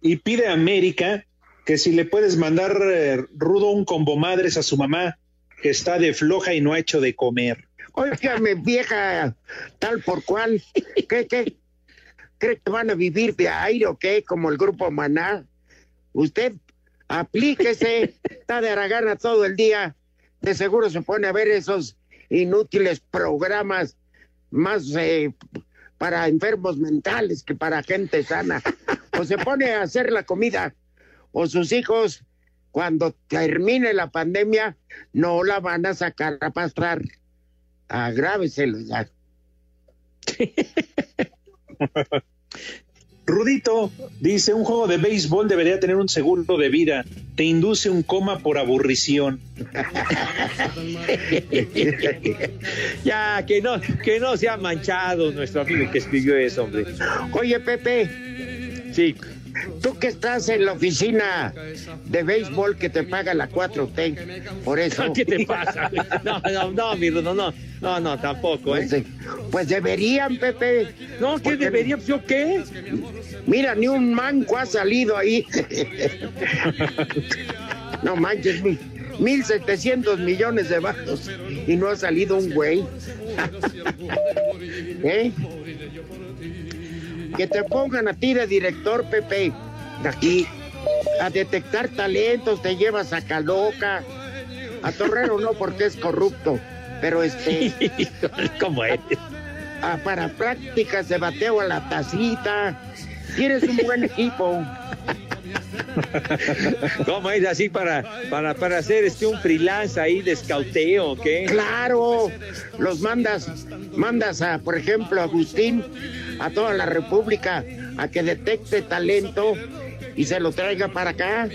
y 0.00 0.16
pide 0.16 0.46
a 0.48 0.52
América 0.52 1.24
que 1.64 1.78
si 1.78 1.92
le 1.92 2.04
puedes 2.04 2.36
mandar 2.36 2.76
eh, 2.84 3.24
rudo 3.36 3.70
un 3.70 3.84
combo 3.84 4.16
madres 4.16 4.56
a 4.56 4.62
su 4.62 4.76
mamá, 4.76 5.16
que 5.62 5.70
está 5.70 5.98
de 5.98 6.12
floja 6.12 6.52
y 6.54 6.60
no 6.60 6.72
ha 6.74 6.78
hecho 6.78 7.00
de 7.00 7.14
comer. 7.14 7.64
Óigame, 7.96 8.56
vieja, 8.56 9.36
tal 9.78 10.02
por 10.02 10.24
cual. 10.24 10.60
¿Qué, 11.08 11.26
qué? 11.28 11.56
¿Cree 12.38 12.58
que 12.58 12.70
van 12.70 12.90
a 12.90 12.94
vivir 12.94 13.36
de 13.36 13.48
aire 13.48 13.86
o 13.86 13.96
qué? 13.96 14.24
Como 14.24 14.50
el 14.50 14.58
grupo 14.58 14.90
Maná. 14.90 15.46
Usted 16.12 16.54
aplíquese, 17.06 18.14
está 18.28 18.60
de 18.60 18.70
aragana 18.70 19.14
todo 19.14 19.44
el 19.44 19.54
día. 19.54 19.94
De 20.40 20.54
seguro 20.54 20.90
se 20.90 21.02
pone 21.02 21.28
a 21.28 21.32
ver 21.32 21.48
esos 21.48 21.96
inútiles 22.30 22.98
programas 22.98 23.96
más 24.50 24.92
eh, 24.96 25.32
para 25.96 26.26
enfermos 26.26 26.76
mentales 26.76 27.44
que 27.44 27.54
para 27.54 27.82
gente 27.84 28.24
sana. 28.24 28.60
O 29.16 29.24
se 29.24 29.38
pone 29.38 29.72
a 29.72 29.82
hacer 29.82 30.10
la 30.10 30.24
comida. 30.24 30.74
O 31.30 31.46
sus 31.46 31.70
hijos, 31.70 32.24
cuando 32.72 33.12
termine 33.28 33.92
la 33.92 34.10
pandemia, 34.10 34.76
no 35.12 35.44
la 35.44 35.60
van 35.60 35.86
a 35.86 35.94
sacar 35.94 36.38
a 36.40 36.50
pastrar. 36.50 37.00
Agráveselo 37.88 38.80
ya. 38.80 39.08
Rudito 43.26 43.90
dice, 44.20 44.52
un 44.52 44.64
juego 44.64 44.86
de 44.86 44.98
béisbol 44.98 45.48
debería 45.48 45.80
tener 45.80 45.96
un 45.96 46.10
seguro 46.10 46.58
de 46.58 46.68
vida. 46.68 47.06
Te 47.36 47.44
induce 47.44 47.88
un 47.88 48.02
coma 48.02 48.40
por 48.40 48.58
aburrición. 48.58 49.40
ya, 53.04 53.46
que 53.46 53.62
no, 53.62 53.80
que 53.80 54.20
no 54.20 54.36
se 54.36 54.48
ha 54.48 54.58
manchado 54.58 55.32
nuestro 55.32 55.62
amigo 55.62 55.90
que 55.90 55.98
escribió 55.98 56.36
eso, 56.36 56.64
hombre. 56.64 56.84
Oye, 57.32 57.58
Pepe. 57.60 58.92
Sí. 58.92 59.16
Tú 59.80 59.96
que 59.98 60.08
estás 60.08 60.48
en 60.48 60.64
la 60.64 60.72
oficina 60.72 61.52
de 62.06 62.22
béisbol 62.22 62.76
que 62.76 62.90
te 62.90 63.04
paga 63.04 63.34
la 63.34 63.48
4T, 63.48 64.62
por 64.64 64.80
eso. 64.80 65.12
¿Qué 65.14 65.24
te 65.24 65.46
pasa? 65.46 65.90
No, 66.24 66.40
no, 66.40 66.70
no, 66.72 66.96
mi 66.96 67.10
Rudo, 67.10 67.34
no, 67.34 67.54
no, 67.80 68.00
no, 68.00 68.20
tampoco, 68.20 68.76
¿eh? 68.76 68.86
Pues, 68.88 69.04
pues 69.50 69.68
deberían, 69.68 70.38
Pepe. 70.38 70.88
No, 71.20 71.38
¿qué 71.38 71.56
deberían? 71.56 72.00
¿Yo 72.00 72.24
qué? 72.24 72.64
Mira, 73.46 73.74
ni 73.74 73.86
un 73.86 74.12
manco 74.12 74.56
ha 74.56 74.66
salido 74.66 75.16
ahí. 75.16 75.46
no 78.02 78.16
manches, 78.16 78.62
mil, 78.62 78.78
mil 79.18 79.44
setecientos 79.44 80.18
millones 80.18 80.68
de 80.68 80.80
bajos 80.80 81.30
y 81.66 81.76
no 81.76 81.88
ha 81.88 81.96
salido 81.96 82.38
un 82.38 82.52
güey. 82.52 82.84
¿Eh? 85.04 85.32
Que 87.36 87.46
te 87.46 87.64
pongan 87.64 88.08
a 88.08 88.14
ti 88.14 88.34
de 88.34 88.46
director, 88.46 89.04
Pepe, 89.04 89.52
aquí, 90.04 90.46
a 91.20 91.30
detectar 91.30 91.88
talentos, 91.88 92.62
te 92.62 92.76
llevas 92.76 93.12
a 93.12 93.20
Caloca, 93.22 94.02
a 94.82 94.92
Torrero 94.92 95.40
no 95.40 95.52
porque 95.52 95.86
es 95.86 95.96
corrupto, 95.96 96.58
pero 97.00 97.22
este... 97.22 97.72
¿Cómo 98.60 98.84
es? 98.84 99.00
A, 99.82 99.96
para 99.98 100.28
prácticas 100.28 101.08
de 101.08 101.18
bateo 101.18 101.60
a 101.60 101.64
la 101.64 101.88
tacita, 101.88 102.78
tienes 103.36 103.62
un 103.64 103.76
buen 103.78 104.04
equipo. 104.04 104.64
¿Cómo 107.06 107.30
es 107.30 107.46
así 107.46 107.68
para, 107.68 108.04
para, 108.30 108.54
para 108.54 108.78
hacer 108.78 109.04
este 109.04 109.26
un 109.26 109.38
freelance 109.40 110.00
ahí 110.00 110.22
de 110.22 110.32
escauteo, 110.32 111.16
qué? 111.16 111.46
Claro, 111.48 112.30
los 112.78 113.00
mandas, 113.00 113.66
mandas 113.94 114.42
a, 114.42 114.58
por 114.58 114.76
ejemplo, 114.76 115.20
a 115.20 115.24
Agustín, 115.24 115.84
a 116.38 116.50
toda 116.50 116.74
la 116.74 116.86
República, 116.86 117.64
a 117.96 118.08
que 118.08 118.22
detecte 118.22 118.82
talento 118.82 119.54
y 120.16 120.24
se 120.24 120.40
lo 120.40 120.52
traiga 120.52 120.88
para 120.88 121.10
acá. 121.10 121.48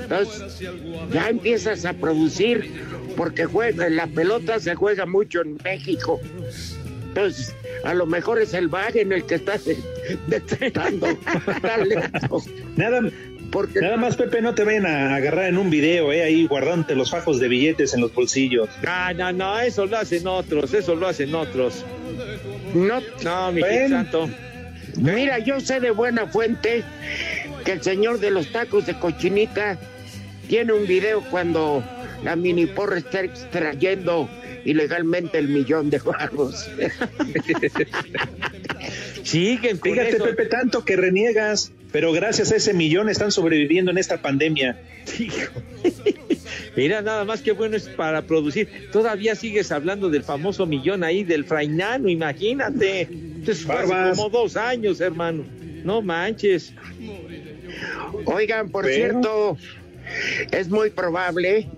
Entonces, 0.00 0.68
ya 1.12 1.28
empiezas 1.28 1.84
a 1.84 1.92
producir, 1.94 2.84
porque 3.16 3.44
juega, 3.44 3.88
la 3.88 4.06
pelota 4.06 4.60
se 4.60 4.74
juega 4.74 5.06
mucho 5.06 5.42
en 5.42 5.58
México. 5.64 6.20
Entonces, 7.08 7.54
a 7.84 7.94
lo 7.94 8.06
mejor 8.06 8.40
es 8.40 8.52
el 8.54 8.70
en 8.94 9.12
el 9.12 9.24
que 9.24 9.36
está 9.36 9.58
detectando 10.26 11.06
talento. 11.62 12.42
Nada, 12.76 13.00
porque 13.50 13.80
nada 13.80 13.96
más 13.96 14.16
Pepe 14.16 14.42
no 14.42 14.54
te 14.54 14.64
vayan 14.64 14.86
a 14.86 15.14
agarrar 15.14 15.46
en 15.46 15.56
un 15.56 15.70
video, 15.70 16.12
eh, 16.12 16.22
ahí 16.22 16.46
guardándote 16.46 16.94
los 16.94 17.10
fajos 17.10 17.40
de 17.40 17.48
billetes 17.48 17.94
en 17.94 18.02
los 18.02 18.12
bolsillos. 18.12 18.68
No, 18.82 19.14
no, 19.14 19.32
no, 19.32 19.60
eso 19.60 19.86
lo 19.86 19.96
hacen 19.96 20.26
otros, 20.26 20.74
eso 20.74 20.94
lo 20.94 21.08
hacen 21.08 21.34
otros. 21.34 21.84
No, 22.74 23.00
no, 23.22 23.52
mi 23.52 23.62
santo. 23.88 24.28
Mira, 24.96 25.38
yo 25.38 25.60
sé 25.60 25.80
de 25.80 25.90
buena 25.90 26.26
fuente 26.26 26.82
que 27.64 27.72
el 27.72 27.82
señor 27.82 28.18
de 28.18 28.30
los 28.30 28.50
tacos 28.52 28.86
de 28.86 28.98
cochinita 28.98 29.78
tiene 30.48 30.72
un 30.72 30.86
video 30.86 31.22
cuando 31.30 31.82
la 32.22 32.36
mini 32.36 32.66
porra 32.66 32.98
está 32.98 33.22
extrayendo 33.22 34.28
ilegalmente 34.64 35.38
el 35.38 35.48
millón 35.48 35.90
de 35.90 35.98
juegos. 35.98 36.70
Siguen, 39.22 39.80
fíjate, 39.80 40.18
Pepe, 40.18 40.46
tanto 40.46 40.84
que 40.84 40.96
reniegas, 40.96 41.72
pero 41.92 42.12
gracias 42.12 42.52
a 42.52 42.56
ese 42.56 42.74
millón 42.74 43.08
están 43.08 43.32
sobreviviendo 43.32 43.90
en 43.90 43.98
esta 43.98 44.20
pandemia. 44.20 44.78
Mira, 46.76 47.00
nada 47.00 47.24
más 47.24 47.40
que 47.40 47.52
bueno 47.52 47.76
es 47.76 47.88
para 47.88 48.22
producir. 48.22 48.68
Todavía 48.92 49.34
sigues 49.34 49.72
hablando 49.72 50.10
del 50.10 50.22
famoso 50.22 50.66
millón 50.66 51.04
ahí 51.04 51.24
del 51.24 51.44
Frainano, 51.44 52.08
imagínate. 52.08 53.02
Entonces, 53.02 53.64
como 53.64 54.28
dos 54.28 54.56
años, 54.56 55.00
hermano. 55.00 55.44
No 55.84 56.02
manches. 56.02 56.74
Oigan, 58.26 58.68
por 58.70 58.86
cierto, 58.86 59.56
es 60.50 60.68
muy 60.68 60.90
probable. 60.90 61.68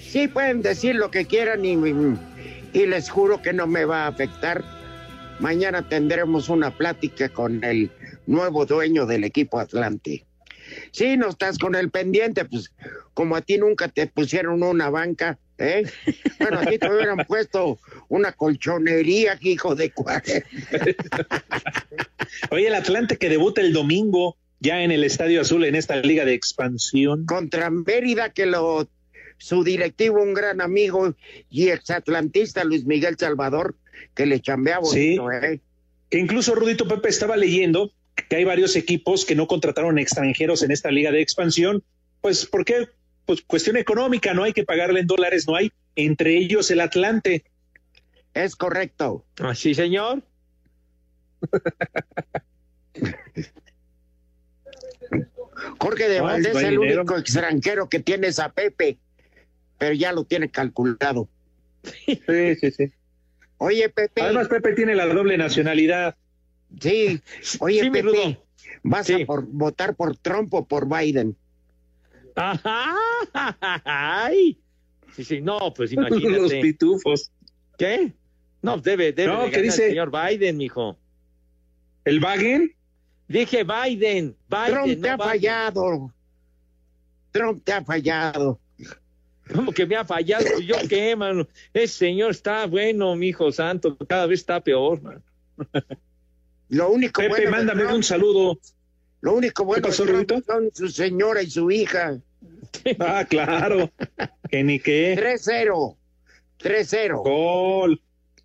Sí, 0.00 0.28
pueden 0.28 0.62
decir 0.62 0.94
lo 0.94 1.10
que 1.10 1.26
quieran 1.26 1.64
y, 1.64 1.76
y 2.72 2.86
les 2.86 3.10
juro 3.10 3.42
que 3.42 3.52
no 3.52 3.66
me 3.66 3.84
va 3.84 4.04
a 4.04 4.08
afectar. 4.08 4.64
Mañana 5.38 5.88
tendremos 5.88 6.48
una 6.48 6.70
plática 6.76 7.28
con 7.28 7.62
el 7.62 7.90
nuevo 8.28 8.66
dueño 8.66 9.06
del 9.06 9.24
equipo 9.24 9.58
Atlante. 9.58 10.24
Sí, 10.92 11.16
no 11.16 11.30
estás 11.30 11.58
con 11.58 11.74
el 11.74 11.90
pendiente, 11.90 12.44
pues 12.44 12.72
como 13.14 13.36
a 13.36 13.40
ti 13.40 13.56
nunca 13.56 13.88
te 13.88 14.06
pusieron 14.06 14.62
una 14.62 14.90
banca, 14.90 15.38
¿eh? 15.56 15.84
Bueno, 16.38 16.58
a 16.60 16.66
ti 16.66 16.78
te 16.78 16.92
hubieran 16.92 17.24
puesto 17.26 17.78
una 18.08 18.32
colchonería, 18.32 19.38
hijo 19.40 19.74
de 19.74 19.90
cuadra. 19.90 20.44
Oye, 22.50 22.68
el 22.68 22.74
Atlante 22.74 23.16
que 23.16 23.30
debuta 23.30 23.62
el 23.62 23.72
domingo 23.72 24.36
ya 24.60 24.82
en 24.82 24.90
el 24.90 25.04
Estadio 25.04 25.40
Azul 25.40 25.64
en 25.64 25.74
esta 25.74 25.96
liga 25.96 26.26
de 26.26 26.34
expansión. 26.34 27.24
Contra 27.24 27.70
Mérida, 27.70 28.30
que 28.30 28.44
lo 28.44 28.88
su 29.38 29.64
directivo, 29.64 30.20
un 30.20 30.34
gran 30.34 30.60
amigo 30.60 31.14
y 31.48 31.68
exatlantista 31.68 32.64
Luis 32.64 32.84
Miguel 32.84 33.16
Salvador, 33.16 33.76
que 34.14 34.26
le 34.26 34.40
chambea 34.40 34.80
bonito, 34.80 35.30
¿eh? 35.32 35.60
Que 36.10 36.18
incluso 36.18 36.54
Rudito 36.54 36.88
Pepe 36.88 37.08
estaba 37.08 37.36
leyendo 37.36 37.92
que 38.28 38.36
hay 38.36 38.44
varios 38.44 38.76
equipos 38.76 39.24
que 39.24 39.34
no 39.34 39.46
contrataron 39.46 39.98
extranjeros 39.98 40.62
en 40.62 40.70
esta 40.70 40.90
liga 40.90 41.10
de 41.10 41.20
expansión, 41.20 41.82
pues 42.20 42.46
porque 42.46 42.88
pues 43.26 43.42
cuestión 43.42 43.76
económica, 43.76 44.32
no 44.32 44.44
hay 44.44 44.54
que 44.54 44.64
pagarle 44.64 45.00
en 45.00 45.06
dólares, 45.06 45.46
no 45.46 45.54
hay, 45.54 45.70
entre 45.96 46.38
ellos 46.38 46.70
el 46.70 46.80
Atlante. 46.80 47.44
Es 48.32 48.56
correcto. 48.56 49.26
Así, 49.38 49.74
señor. 49.74 50.22
Jorge 55.78 56.08
de 56.08 56.20
Valdés 56.20 56.56
es 56.56 56.62
el 56.62 56.78
único 56.78 57.18
extranjero 57.18 57.88
que 57.88 58.00
tiene 58.00 58.30
a 58.38 58.48
Pepe, 58.50 58.98
pero 59.76 59.92
ya 59.92 60.12
lo 60.12 60.24
tiene 60.24 60.50
calculado. 60.50 61.28
Sí, 61.82 62.20
sí, 62.60 62.70
sí. 62.70 62.92
Oye, 63.58 63.88
Pepe. 63.88 64.22
Además, 64.22 64.48
Pepe 64.48 64.72
tiene 64.72 64.94
la 64.94 65.06
doble 65.06 65.36
nacionalidad. 65.36 66.16
Sí. 66.80 67.20
Oye, 67.60 67.90
Pepe, 67.90 68.38
¿vas 68.82 69.10
a 69.10 69.18
por, 69.26 69.46
votar 69.46 69.94
por 69.94 70.16
Trump 70.16 70.52
o 70.54 70.66
por 70.66 70.88
Biden? 70.88 71.36
Ajá. 72.34 72.94
Ay. 73.84 74.58
Sí, 75.14 75.24
sí, 75.24 75.40
no, 75.40 75.72
pues 75.74 75.92
imagínate. 75.92 76.40
Los 76.40 76.54
pitufos. 76.54 77.32
¿Qué? 77.76 78.12
No, 78.62 78.78
debe, 78.78 79.12
debe 79.12 79.32
no, 79.32 79.50
¿qué 79.50 79.62
dice? 79.62 79.84
el 79.84 79.90
señor 79.90 80.10
Biden, 80.10 80.56
mijo. 80.56 80.98
¿El 82.04 82.20
Biden? 82.20 82.74
Dije 83.28 83.64
Biden. 83.64 84.36
Biden 84.48 84.72
Trump 84.72 85.02
te 85.02 85.08
ha 85.10 85.16
Biden. 85.16 85.28
fallado. 85.28 86.14
Trump 87.30 87.64
te 87.64 87.72
ha 87.72 87.84
fallado. 87.84 88.60
¿Cómo 89.54 89.72
que 89.72 89.86
me 89.86 89.96
ha 89.96 90.04
fallado? 90.04 90.44
¿Yo 90.60 90.76
qué, 90.88 91.16
mano? 91.16 91.46
Ese 91.72 91.94
señor 91.94 92.32
está 92.32 92.66
bueno, 92.66 93.14
mi 93.16 93.28
hijo 93.28 93.50
santo. 93.52 93.96
Cada 93.96 94.26
vez 94.26 94.40
está 94.40 94.60
peor, 94.60 95.00
man. 95.02 95.22
Lo 96.70 96.90
único 96.90 97.20
Pepe, 97.22 97.30
bueno 97.30 97.50
mándame 97.50 97.82
Trump- 97.82 97.96
un 97.96 98.02
saludo. 98.02 98.58
Lo 99.20 99.32
único 99.34 99.64
bueno 99.64 99.88
pasó, 99.88 100.04
de 100.04 100.12
Trump 100.12 100.30
Rudito? 100.30 100.52
son 100.52 100.70
su 100.74 100.88
señora 100.88 101.42
y 101.42 101.50
su 101.50 101.70
hija. 101.70 102.18
Ah, 103.00 103.24
claro. 103.28 103.90
que 104.50 104.62
ni 104.62 104.78
qué. 104.78 105.16
3-0. 105.16 105.96
3-0. 106.60 107.22
Gol. 107.24 108.00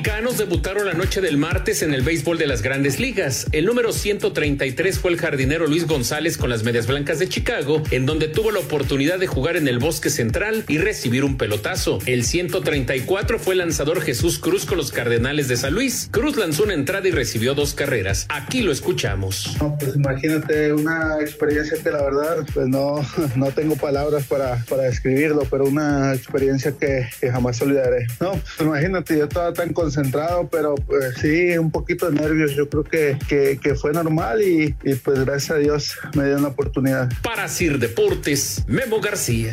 Mexicanos 0.00 0.38
debutaron 0.38 0.86
la 0.86 0.94
noche 0.94 1.20
del 1.20 1.36
martes 1.36 1.82
en 1.82 1.92
el 1.92 2.00
béisbol 2.00 2.38
de 2.38 2.46
las 2.46 2.62
grandes 2.62 2.98
ligas. 2.98 3.46
El 3.52 3.66
número 3.66 3.92
133 3.92 4.98
fue 4.98 5.10
el 5.10 5.18
jardinero 5.18 5.66
Luis 5.66 5.86
González 5.86 6.38
con 6.38 6.48
las 6.48 6.62
Medias 6.62 6.86
Blancas 6.86 7.18
de 7.18 7.28
Chicago, 7.28 7.82
en 7.90 8.06
donde 8.06 8.28
tuvo 8.28 8.50
la 8.50 8.60
oportunidad 8.60 9.18
de 9.18 9.26
jugar 9.26 9.58
en 9.58 9.68
el 9.68 9.78
bosque 9.78 10.08
central 10.08 10.64
y 10.68 10.78
recibir 10.78 11.22
un 11.22 11.36
pelotazo. 11.36 11.98
El 12.06 12.24
134 12.24 13.38
fue 13.38 13.52
el 13.52 13.58
lanzador 13.58 14.00
Jesús 14.00 14.38
Cruz 14.38 14.64
con 14.64 14.78
los 14.78 14.90
Cardenales 14.90 15.48
de 15.48 15.58
San 15.58 15.74
Luis. 15.74 16.08
Cruz 16.10 16.38
lanzó 16.38 16.62
una 16.62 16.72
entrada 16.72 17.06
y 17.06 17.10
recibió 17.10 17.54
dos 17.54 17.74
carreras. 17.74 18.24
Aquí 18.30 18.62
lo 18.62 18.72
escuchamos. 18.72 19.54
No, 19.60 19.76
pues 19.78 19.96
imagínate 19.96 20.72
una 20.72 21.18
experiencia 21.20 21.76
que 21.82 21.90
la 21.90 22.02
verdad, 22.02 22.46
pues 22.54 22.68
no, 22.68 23.06
no 23.36 23.50
tengo 23.50 23.76
palabras 23.76 24.24
para, 24.24 24.64
para 24.66 24.84
describirlo, 24.84 25.46
pero 25.50 25.66
una 25.66 26.14
experiencia 26.14 26.72
que, 26.72 27.06
que 27.20 27.30
jamás 27.30 27.60
olvidaré. 27.60 28.06
No, 28.18 28.32
pues 28.32 28.60
imagínate, 28.60 29.18
yo 29.18 29.24
estaba 29.24 29.52
tan 29.52 29.74
concentrado, 29.90 30.48
pero 30.48 30.76
pues 30.76 31.14
sí, 31.20 31.58
un 31.58 31.70
poquito 31.70 32.10
de 32.10 32.20
nervios, 32.20 32.54
yo 32.54 32.68
creo 32.68 32.84
que, 32.84 33.18
que, 33.60 33.74
fue 33.74 33.92
normal 33.92 34.40
y, 34.40 34.74
y 34.84 34.94
pues 34.94 35.24
gracias 35.24 35.50
a 35.50 35.56
Dios 35.56 35.98
me 36.14 36.24
dieron 36.24 36.42
la 36.42 36.48
oportunidad. 36.48 37.10
Para 37.22 37.48
Sir 37.48 37.78
Deportes, 37.78 38.64
Memo 38.68 39.00
García. 39.00 39.52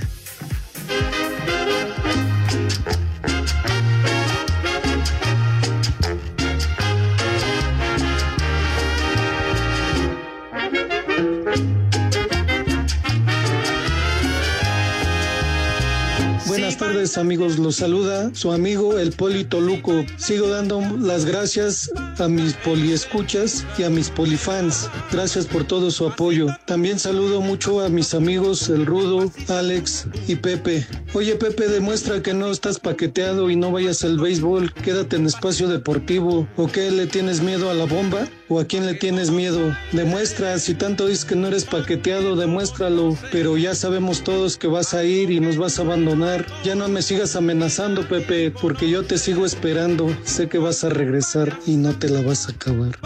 Buenas 16.78 16.94
tardes 16.94 17.18
amigos, 17.18 17.58
los 17.58 17.78
saluda 17.78 18.30
su 18.36 18.52
amigo 18.52 19.00
el 19.00 19.12
Poli 19.12 19.46
Toluco. 19.46 20.06
Sigo 20.18 20.48
dando 20.48 20.80
las 21.00 21.26
gracias 21.26 21.90
a 22.20 22.28
mis 22.28 22.54
poliescuchas 22.54 23.66
y 23.80 23.84
a 23.84 23.90
mis 23.90 24.12
polifans. 24.12 24.88
Gracias 25.12 25.48
por 25.48 25.64
todo 25.64 25.90
su 25.90 26.06
apoyo. 26.06 26.46
También 26.66 27.00
saludo 27.00 27.42
mucho 27.42 27.82
a 27.82 27.90
mis 27.90 28.14
amigos 28.14 28.70
el 28.70 28.86
Rudo, 28.86 29.32
Alex 29.48 30.06
y 30.28 30.36
Pepe. 30.36 30.86
Oye 31.16 31.36
Pepe, 31.36 31.68
demuestra 31.68 32.22
que 32.22 32.36
no 32.36 32.52
estás 32.52 32.80
paqueteado 32.80 33.50
y 33.50 33.56
no 33.56 33.72
vayas 33.72 34.04
al 34.04 34.20
béisbol. 34.20 34.72
Quédate 34.72 35.16
en 35.16 35.26
espacio 35.26 35.68
deportivo. 35.70 36.48
¿O 36.58 36.68
qué 36.68 36.92
le 36.92 37.08
tienes 37.08 37.42
miedo 37.42 37.72
a 37.72 37.74
la 37.74 37.86
bomba? 37.86 38.28
¿O 38.50 38.62
a 38.62 38.66
quién 38.66 38.86
le 38.86 38.94
tienes 38.94 39.30
miedo? 39.30 39.76
Demuestra, 39.92 40.58
si 40.58 40.74
tanto 40.74 41.08
dices 41.08 41.26
que 41.26 41.36
no 41.36 41.48
eres 41.48 41.66
paqueteado, 41.66 42.38
demuéstralo. 42.38 43.18
Pero 43.32 43.58
ya 43.58 43.76
sabemos 43.76 44.24
todos 44.24 44.56
que 44.56 44.68
vas 44.68 44.94
a 44.94 45.04
ir 45.04 45.32
y 45.32 45.42
nos 45.42 45.58
vas 45.58 45.80
a 45.80 45.82
abandonar. 45.82 46.46
Ya 46.64 46.74
no 46.76 46.88
me 46.88 47.02
sigas 47.02 47.36
amenazando, 47.36 48.08
Pepe, 48.08 48.52
porque 48.52 48.90
yo 48.90 49.04
te 49.04 49.18
sigo 49.18 49.46
esperando. 49.46 50.16
Sé 50.24 50.48
que 50.48 50.60
vas 50.60 50.86
a 50.86 50.90
regresar 50.90 51.60
y 51.66 51.76
no 51.76 51.94
te 51.94 52.08
la 52.10 52.22
vas 52.22 52.48
a 52.48 52.52
acabar. 52.52 52.98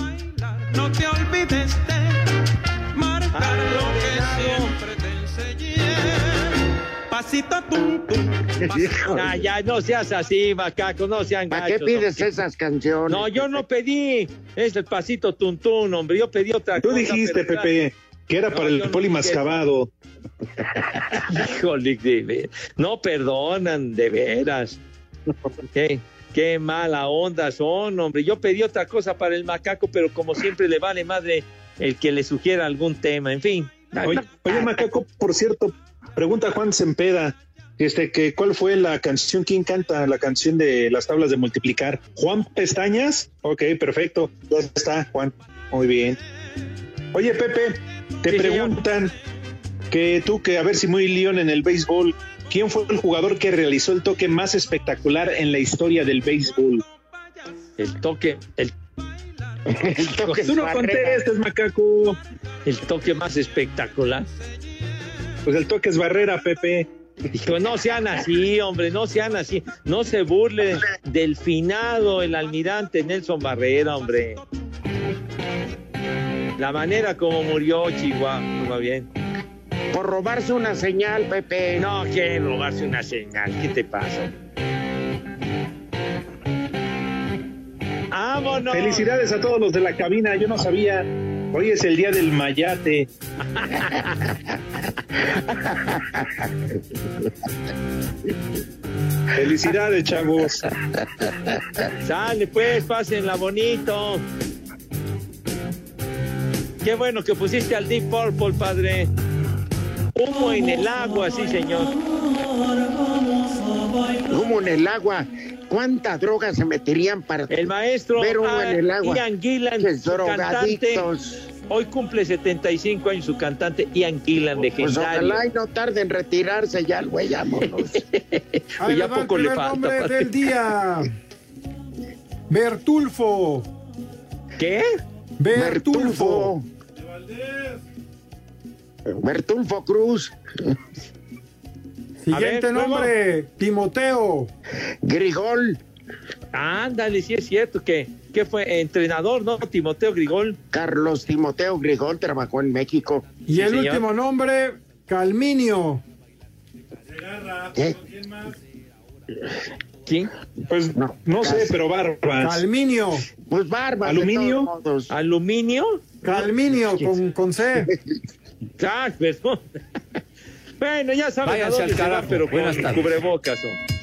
No 0.76 0.92
te 0.92 1.08
olvides 1.08 1.72
de 1.88 2.96
marcar 2.96 3.71
Pasito 7.32 7.62
tum 7.70 8.06
tum. 8.08 8.32
Ya, 9.16 9.36
ya, 9.38 9.62
no 9.62 9.80
seas 9.80 10.12
así, 10.12 10.54
macaco, 10.54 11.08
no 11.08 11.24
sean 11.24 11.48
¿Para 11.48 11.66
qué 11.66 11.80
pides 11.80 12.20
esas 12.20 12.58
canciones? 12.58 13.10
No, 13.10 13.30
yo 13.30 13.48
no 13.48 13.66
pedí. 13.66 14.28
Es 14.58 14.76
el 14.76 14.84
pasito 14.84 15.34
tuntún, 15.34 15.94
hombre. 15.94 16.18
Yo 16.20 16.30
pedí 16.30 16.52
otra 16.52 16.82
Tú 16.82 16.90
cosa. 16.90 17.00
dijiste, 17.00 17.46
pero 17.46 17.56
ya- 17.56 17.62
Pepe, 17.62 17.94
que 18.28 18.38
era 18.38 18.50
No, 18.50 18.56
para 18.58 18.68
el 18.68 18.80
no 18.80 18.92
Poli 18.92 19.08
mascabado. 19.08 19.90
Híjole, 21.58 22.50
no 22.76 23.02
perdonan, 23.02 23.96
de 23.96 24.10
veras. 24.10 24.78
Qué, 25.74 26.00
qué 26.34 26.60
mala 26.60 27.08
onda 27.08 27.50
son, 27.52 27.98
hombre. 27.98 28.26
Yo 28.26 28.42
pedí 28.42 28.62
otra 28.62 28.86
cosa 28.88 29.18
para 29.18 29.36
el 29.38 29.46
macaco, 29.46 29.88
pero 29.88 30.14
como 30.14 30.36
siempre 30.36 30.68
le 30.68 30.80
vale 30.80 31.06
madre 31.06 31.46
el 31.80 31.96
que 31.96 32.12
le 32.12 32.24
sugiera 32.26 32.66
algún 32.66 32.96
tema. 32.96 33.32
En 33.32 33.40
fin. 33.40 33.72
Oye, 34.06 34.20
oye, 34.44 34.62
Macaco, 34.62 35.06
por 35.18 35.34
cierto, 35.34 35.74
pregunta 36.16 36.52
Juan 36.52 36.74
Sempeda, 36.74 37.36
este, 37.78 38.12
que 38.12 38.34
¿cuál 38.36 38.54
fue 38.56 38.76
la 38.76 39.00
canción? 39.00 39.44
¿Quién 39.44 39.64
canta 39.64 40.06
la 40.08 40.18
canción 40.20 40.58
de 40.58 40.90
las 40.92 41.08
tablas 41.08 41.30
de 41.32 41.38
multiplicar? 41.38 42.00
¿Juan 42.16 42.44
Pestañas? 42.54 43.32
Ok, 43.42 43.64
perfecto. 43.80 44.30
Ya 44.50 44.60
está, 44.60 45.06
Juan. 45.12 45.34
Muy 45.72 45.88
bien. 45.88 46.18
Oye, 47.14 47.34
Pepe, 47.34 47.74
te 48.22 48.32
Sí, 48.32 48.38
señor. 48.38 48.42
preguntan 48.42 49.12
que 49.90 50.22
tú, 50.26 50.42
que 50.42 50.58
a 50.58 50.64
ver 50.64 50.76
si 50.76 50.88
muy 50.88 51.08
león 51.08 51.40
en 51.40 51.50
el 51.50 51.64
béisbol, 51.64 52.14
¿quién 52.50 52.70
fue 52.70 52.86
el 52.90 52.98
jugador 52.98 53.38
que 53.40 53.52
realizó 53.52 53.92
el 53.94 54.04
toque 54.04 54.28
más 54.28 54.54
espectacular 54.56 55.32
en 55.36 55.52
la 55.52 55.60
historia 55.60 56.06
del 56.06 56.22
béisbol? 56.22 56.84
El 57.78 58.00
toque, 58.00 58.38
el, 58.58 58.72
El 59.66 60.08
toque 60.18 60.44
Tú 60.44 60.56
no 60.56 60.72
contestes, 60.72 61.40
Macaco. 61.40 62.16
el 62.66 62.78
toque 62.80 63.14
más 63.14 63.38
espectacular. 63.38 64.24
Pues 65.44 65.56
el 65.56 65.68
toque 65.68 65.90
es 65.90 65.98
barrera, 65.98 66.40
Pepe. 66.42 66.88
Dijo, 67.18 67.60
no 67.60 67.78
sean 67.78 68.08
así, 68.08 68.60
hombre, 68.62 68.92
no 68.92 69.06
sean 69.08 69.36
así. 69.36 69.64
No 69.86 70.04
se 70.04 70.24
burlen 70.24 70.80
del 71.04 71.36
finado, 71.36 72.22
el 72.22 72.36
almirante 72.36 73.04
Nelson 73.04 73.40
Barrera, 73.40 73.98
hombre. 73.98 74.36
La 76.58 76.72
manera 76.72 77.18
como 77.18 77.44
murió 77.44 77.90
Chihuahua, 77.92 78.42
va 78.70 78.78
bien. 78.78 79.10
Por 79.94 80.06
robarse 80.06 80.54
una 80.54 80.76
señal, 80.76 81.24
Pepe. 81.24 81.80
No, 81.80 82.04
que 82.06 82.40
robarse 82.40 82.86
una 82.86 83.04
señal, 83.04 83.52
¿qué 83.62 83.70
te 83.70 83.84
pasa? 83.84 84.32
¡Vámonos! 88.34 88.74
Felicidades 88.74 89.32
a 89.32 89.42
todos 89.42 89.60
los 89.60 89.74
de 89.74 89.82
la 89.82 89.96
cabina. 89.98 90.36
Yo 90.36 90.48
no 90.48 90.58
sabía. 90.58 91.04
Hoy 91.54 91.72
es 91.72 91.84
el 91.84 91.98
día 91.98 92.12
del 92.12 92.32
mayate. 92.32 93.10
Felicidades, 99.36 100.04
chavos. 100.06 100.62
Sale 102.08 102.48
pues, 102.48 102.86
pásenla 102.86 103.36
bonito. 103.36 104.20
Qué 106.84 106.96
bueno 106.96 107.24
que 107.24 107.36
pusiste 107.36 107.76
al 107.76 107.88
Deep 107.88 108.10
Purple, 108.10 108.54
padre. 108.58 109.08
Humo 110.16 110.54
en 110.54 110.70
el 110.70 110.88
agua, 110.88 111.30
sí, 111.32 111.48
señor. 111.48 111.88
Humo 114.32 114.62
en 114.62 114.68
el 114.68 114.88
agua. 114.88 115.26
¿Cuánta 115.72 116.18
droga 116.18 116.54
se 116.54 116.66
meterían 116.66 117.22
para 117.24 117.46
El 117.46 117.66
maestro 117.66 118.20
ver 118.20 118.36
ah, 118.46 118.70
en 118.72 118.80
el 118.80 118.92
agua? 118.92 119.16
Ian 119.16 119.42
Gillan, 119.42 119.80
su 119.80 119.88
cantante. 119.88 120.12
drogadictos. 120.12 121.48
Hoy 121.70 121.86
cumple 121.86 122.26
75 122.26 123.10
años 123.10 123.24
su 123.24 123.38
cantante 123.38 123.88
Ian 123.94 124.22
Gillan, 124.26 124.58
Pues 124.60 124.74
legendario. 124.78 125.02
ojalá 125.30 125.46
y 125.46 125.50
no 125.52 125.68
tarde 125.68 126.02
en 126.02 126.10
retirarse 126.10 126.84
ya 126.84 127.00
el 127.00 127.08
güey, 127.08 127.30
vámonos. 127.30 127.90
Pues 127.90 128.98
ya 128.98 129.08
poco 129.08 129.38
le 129.38 129.48
falta, 129.52 129.70
nombre 129.70 130.00
padre. 130.02 130.16
del 130.18 130.32
día. 130.32 131.02
Bertulfo. 132.50 133.64
¿Qué? 134.60 134.84
Bertulfo. 135.40 136.62
Bertulfo 139.24 139.86
Cruz. 139.86 140.34
Siguiente 142.24 142.68
ver, 142.68 142.74
nombre, 142.74 143.44
Timoteo. 143.58 144.48
Grigol. 145.02 145.78
Ándale, 146.52 147.22
sí 147.22 147.34
es 147.34 147.48
cierto 147.48 147.84
que, 147.84 148.08
que 148.34 148.46
fue 148.46 148.82
entrenador, 148.82 149.44
¿no? 149.44 149.58
Timoteo 149.58 150.14
Grigol. 150.14 150.58
Carlos 150.70 151.26
Timoteo 151.26 151.80
Grigol 151.80 152.20
trabajó 152.20 152.62
en 152.62 152.74
México. 152.74 153.24
Y 153.40 153.56
Sí, 153.56 153.62
el 153.62 153.70
señor. 153.70 153.86
último 153.86 154.14
nombre, 154.14 154.74
Calminio. 155.06 156.04
¿Qué? 157.74 157.96
¿Quién? 160.06 160.30
Pues 160.68 160.96
no, 160.96 161.44
sé, 161.44 161.66
pero 161.70 161.88
barbas. 161.88 162.56
Calminio. 162.56 163.10
Pues 163.50 163.70
barbas. 163.70 164.10
¿Aluminio? 164.10 164.82
¿Aluminio? 165.10 165.86
Calminio 166.22 166.98
con, 166.98 167.32
con 167.32 167.54
C. 167.54 167.86
Ah, 168.84 169.10
perdón. 169.18 169.60
Bueno, 170.82 171.14
ya 171.14 171.30
saben 171.30 171.52
Váyanse 171.52 171.76
a 171.78 171.80
dónde 171.88 171.94
al 171.94 171.98
se 172.10 172.10
va, 172.10 172.22
pero 172.28 172.46
con 172.46 172.52
Buenas 172.54 172.76
tardes. 172.76 173.04
cubrebocas. 173.04 173.60
¿no? 173.64 174.01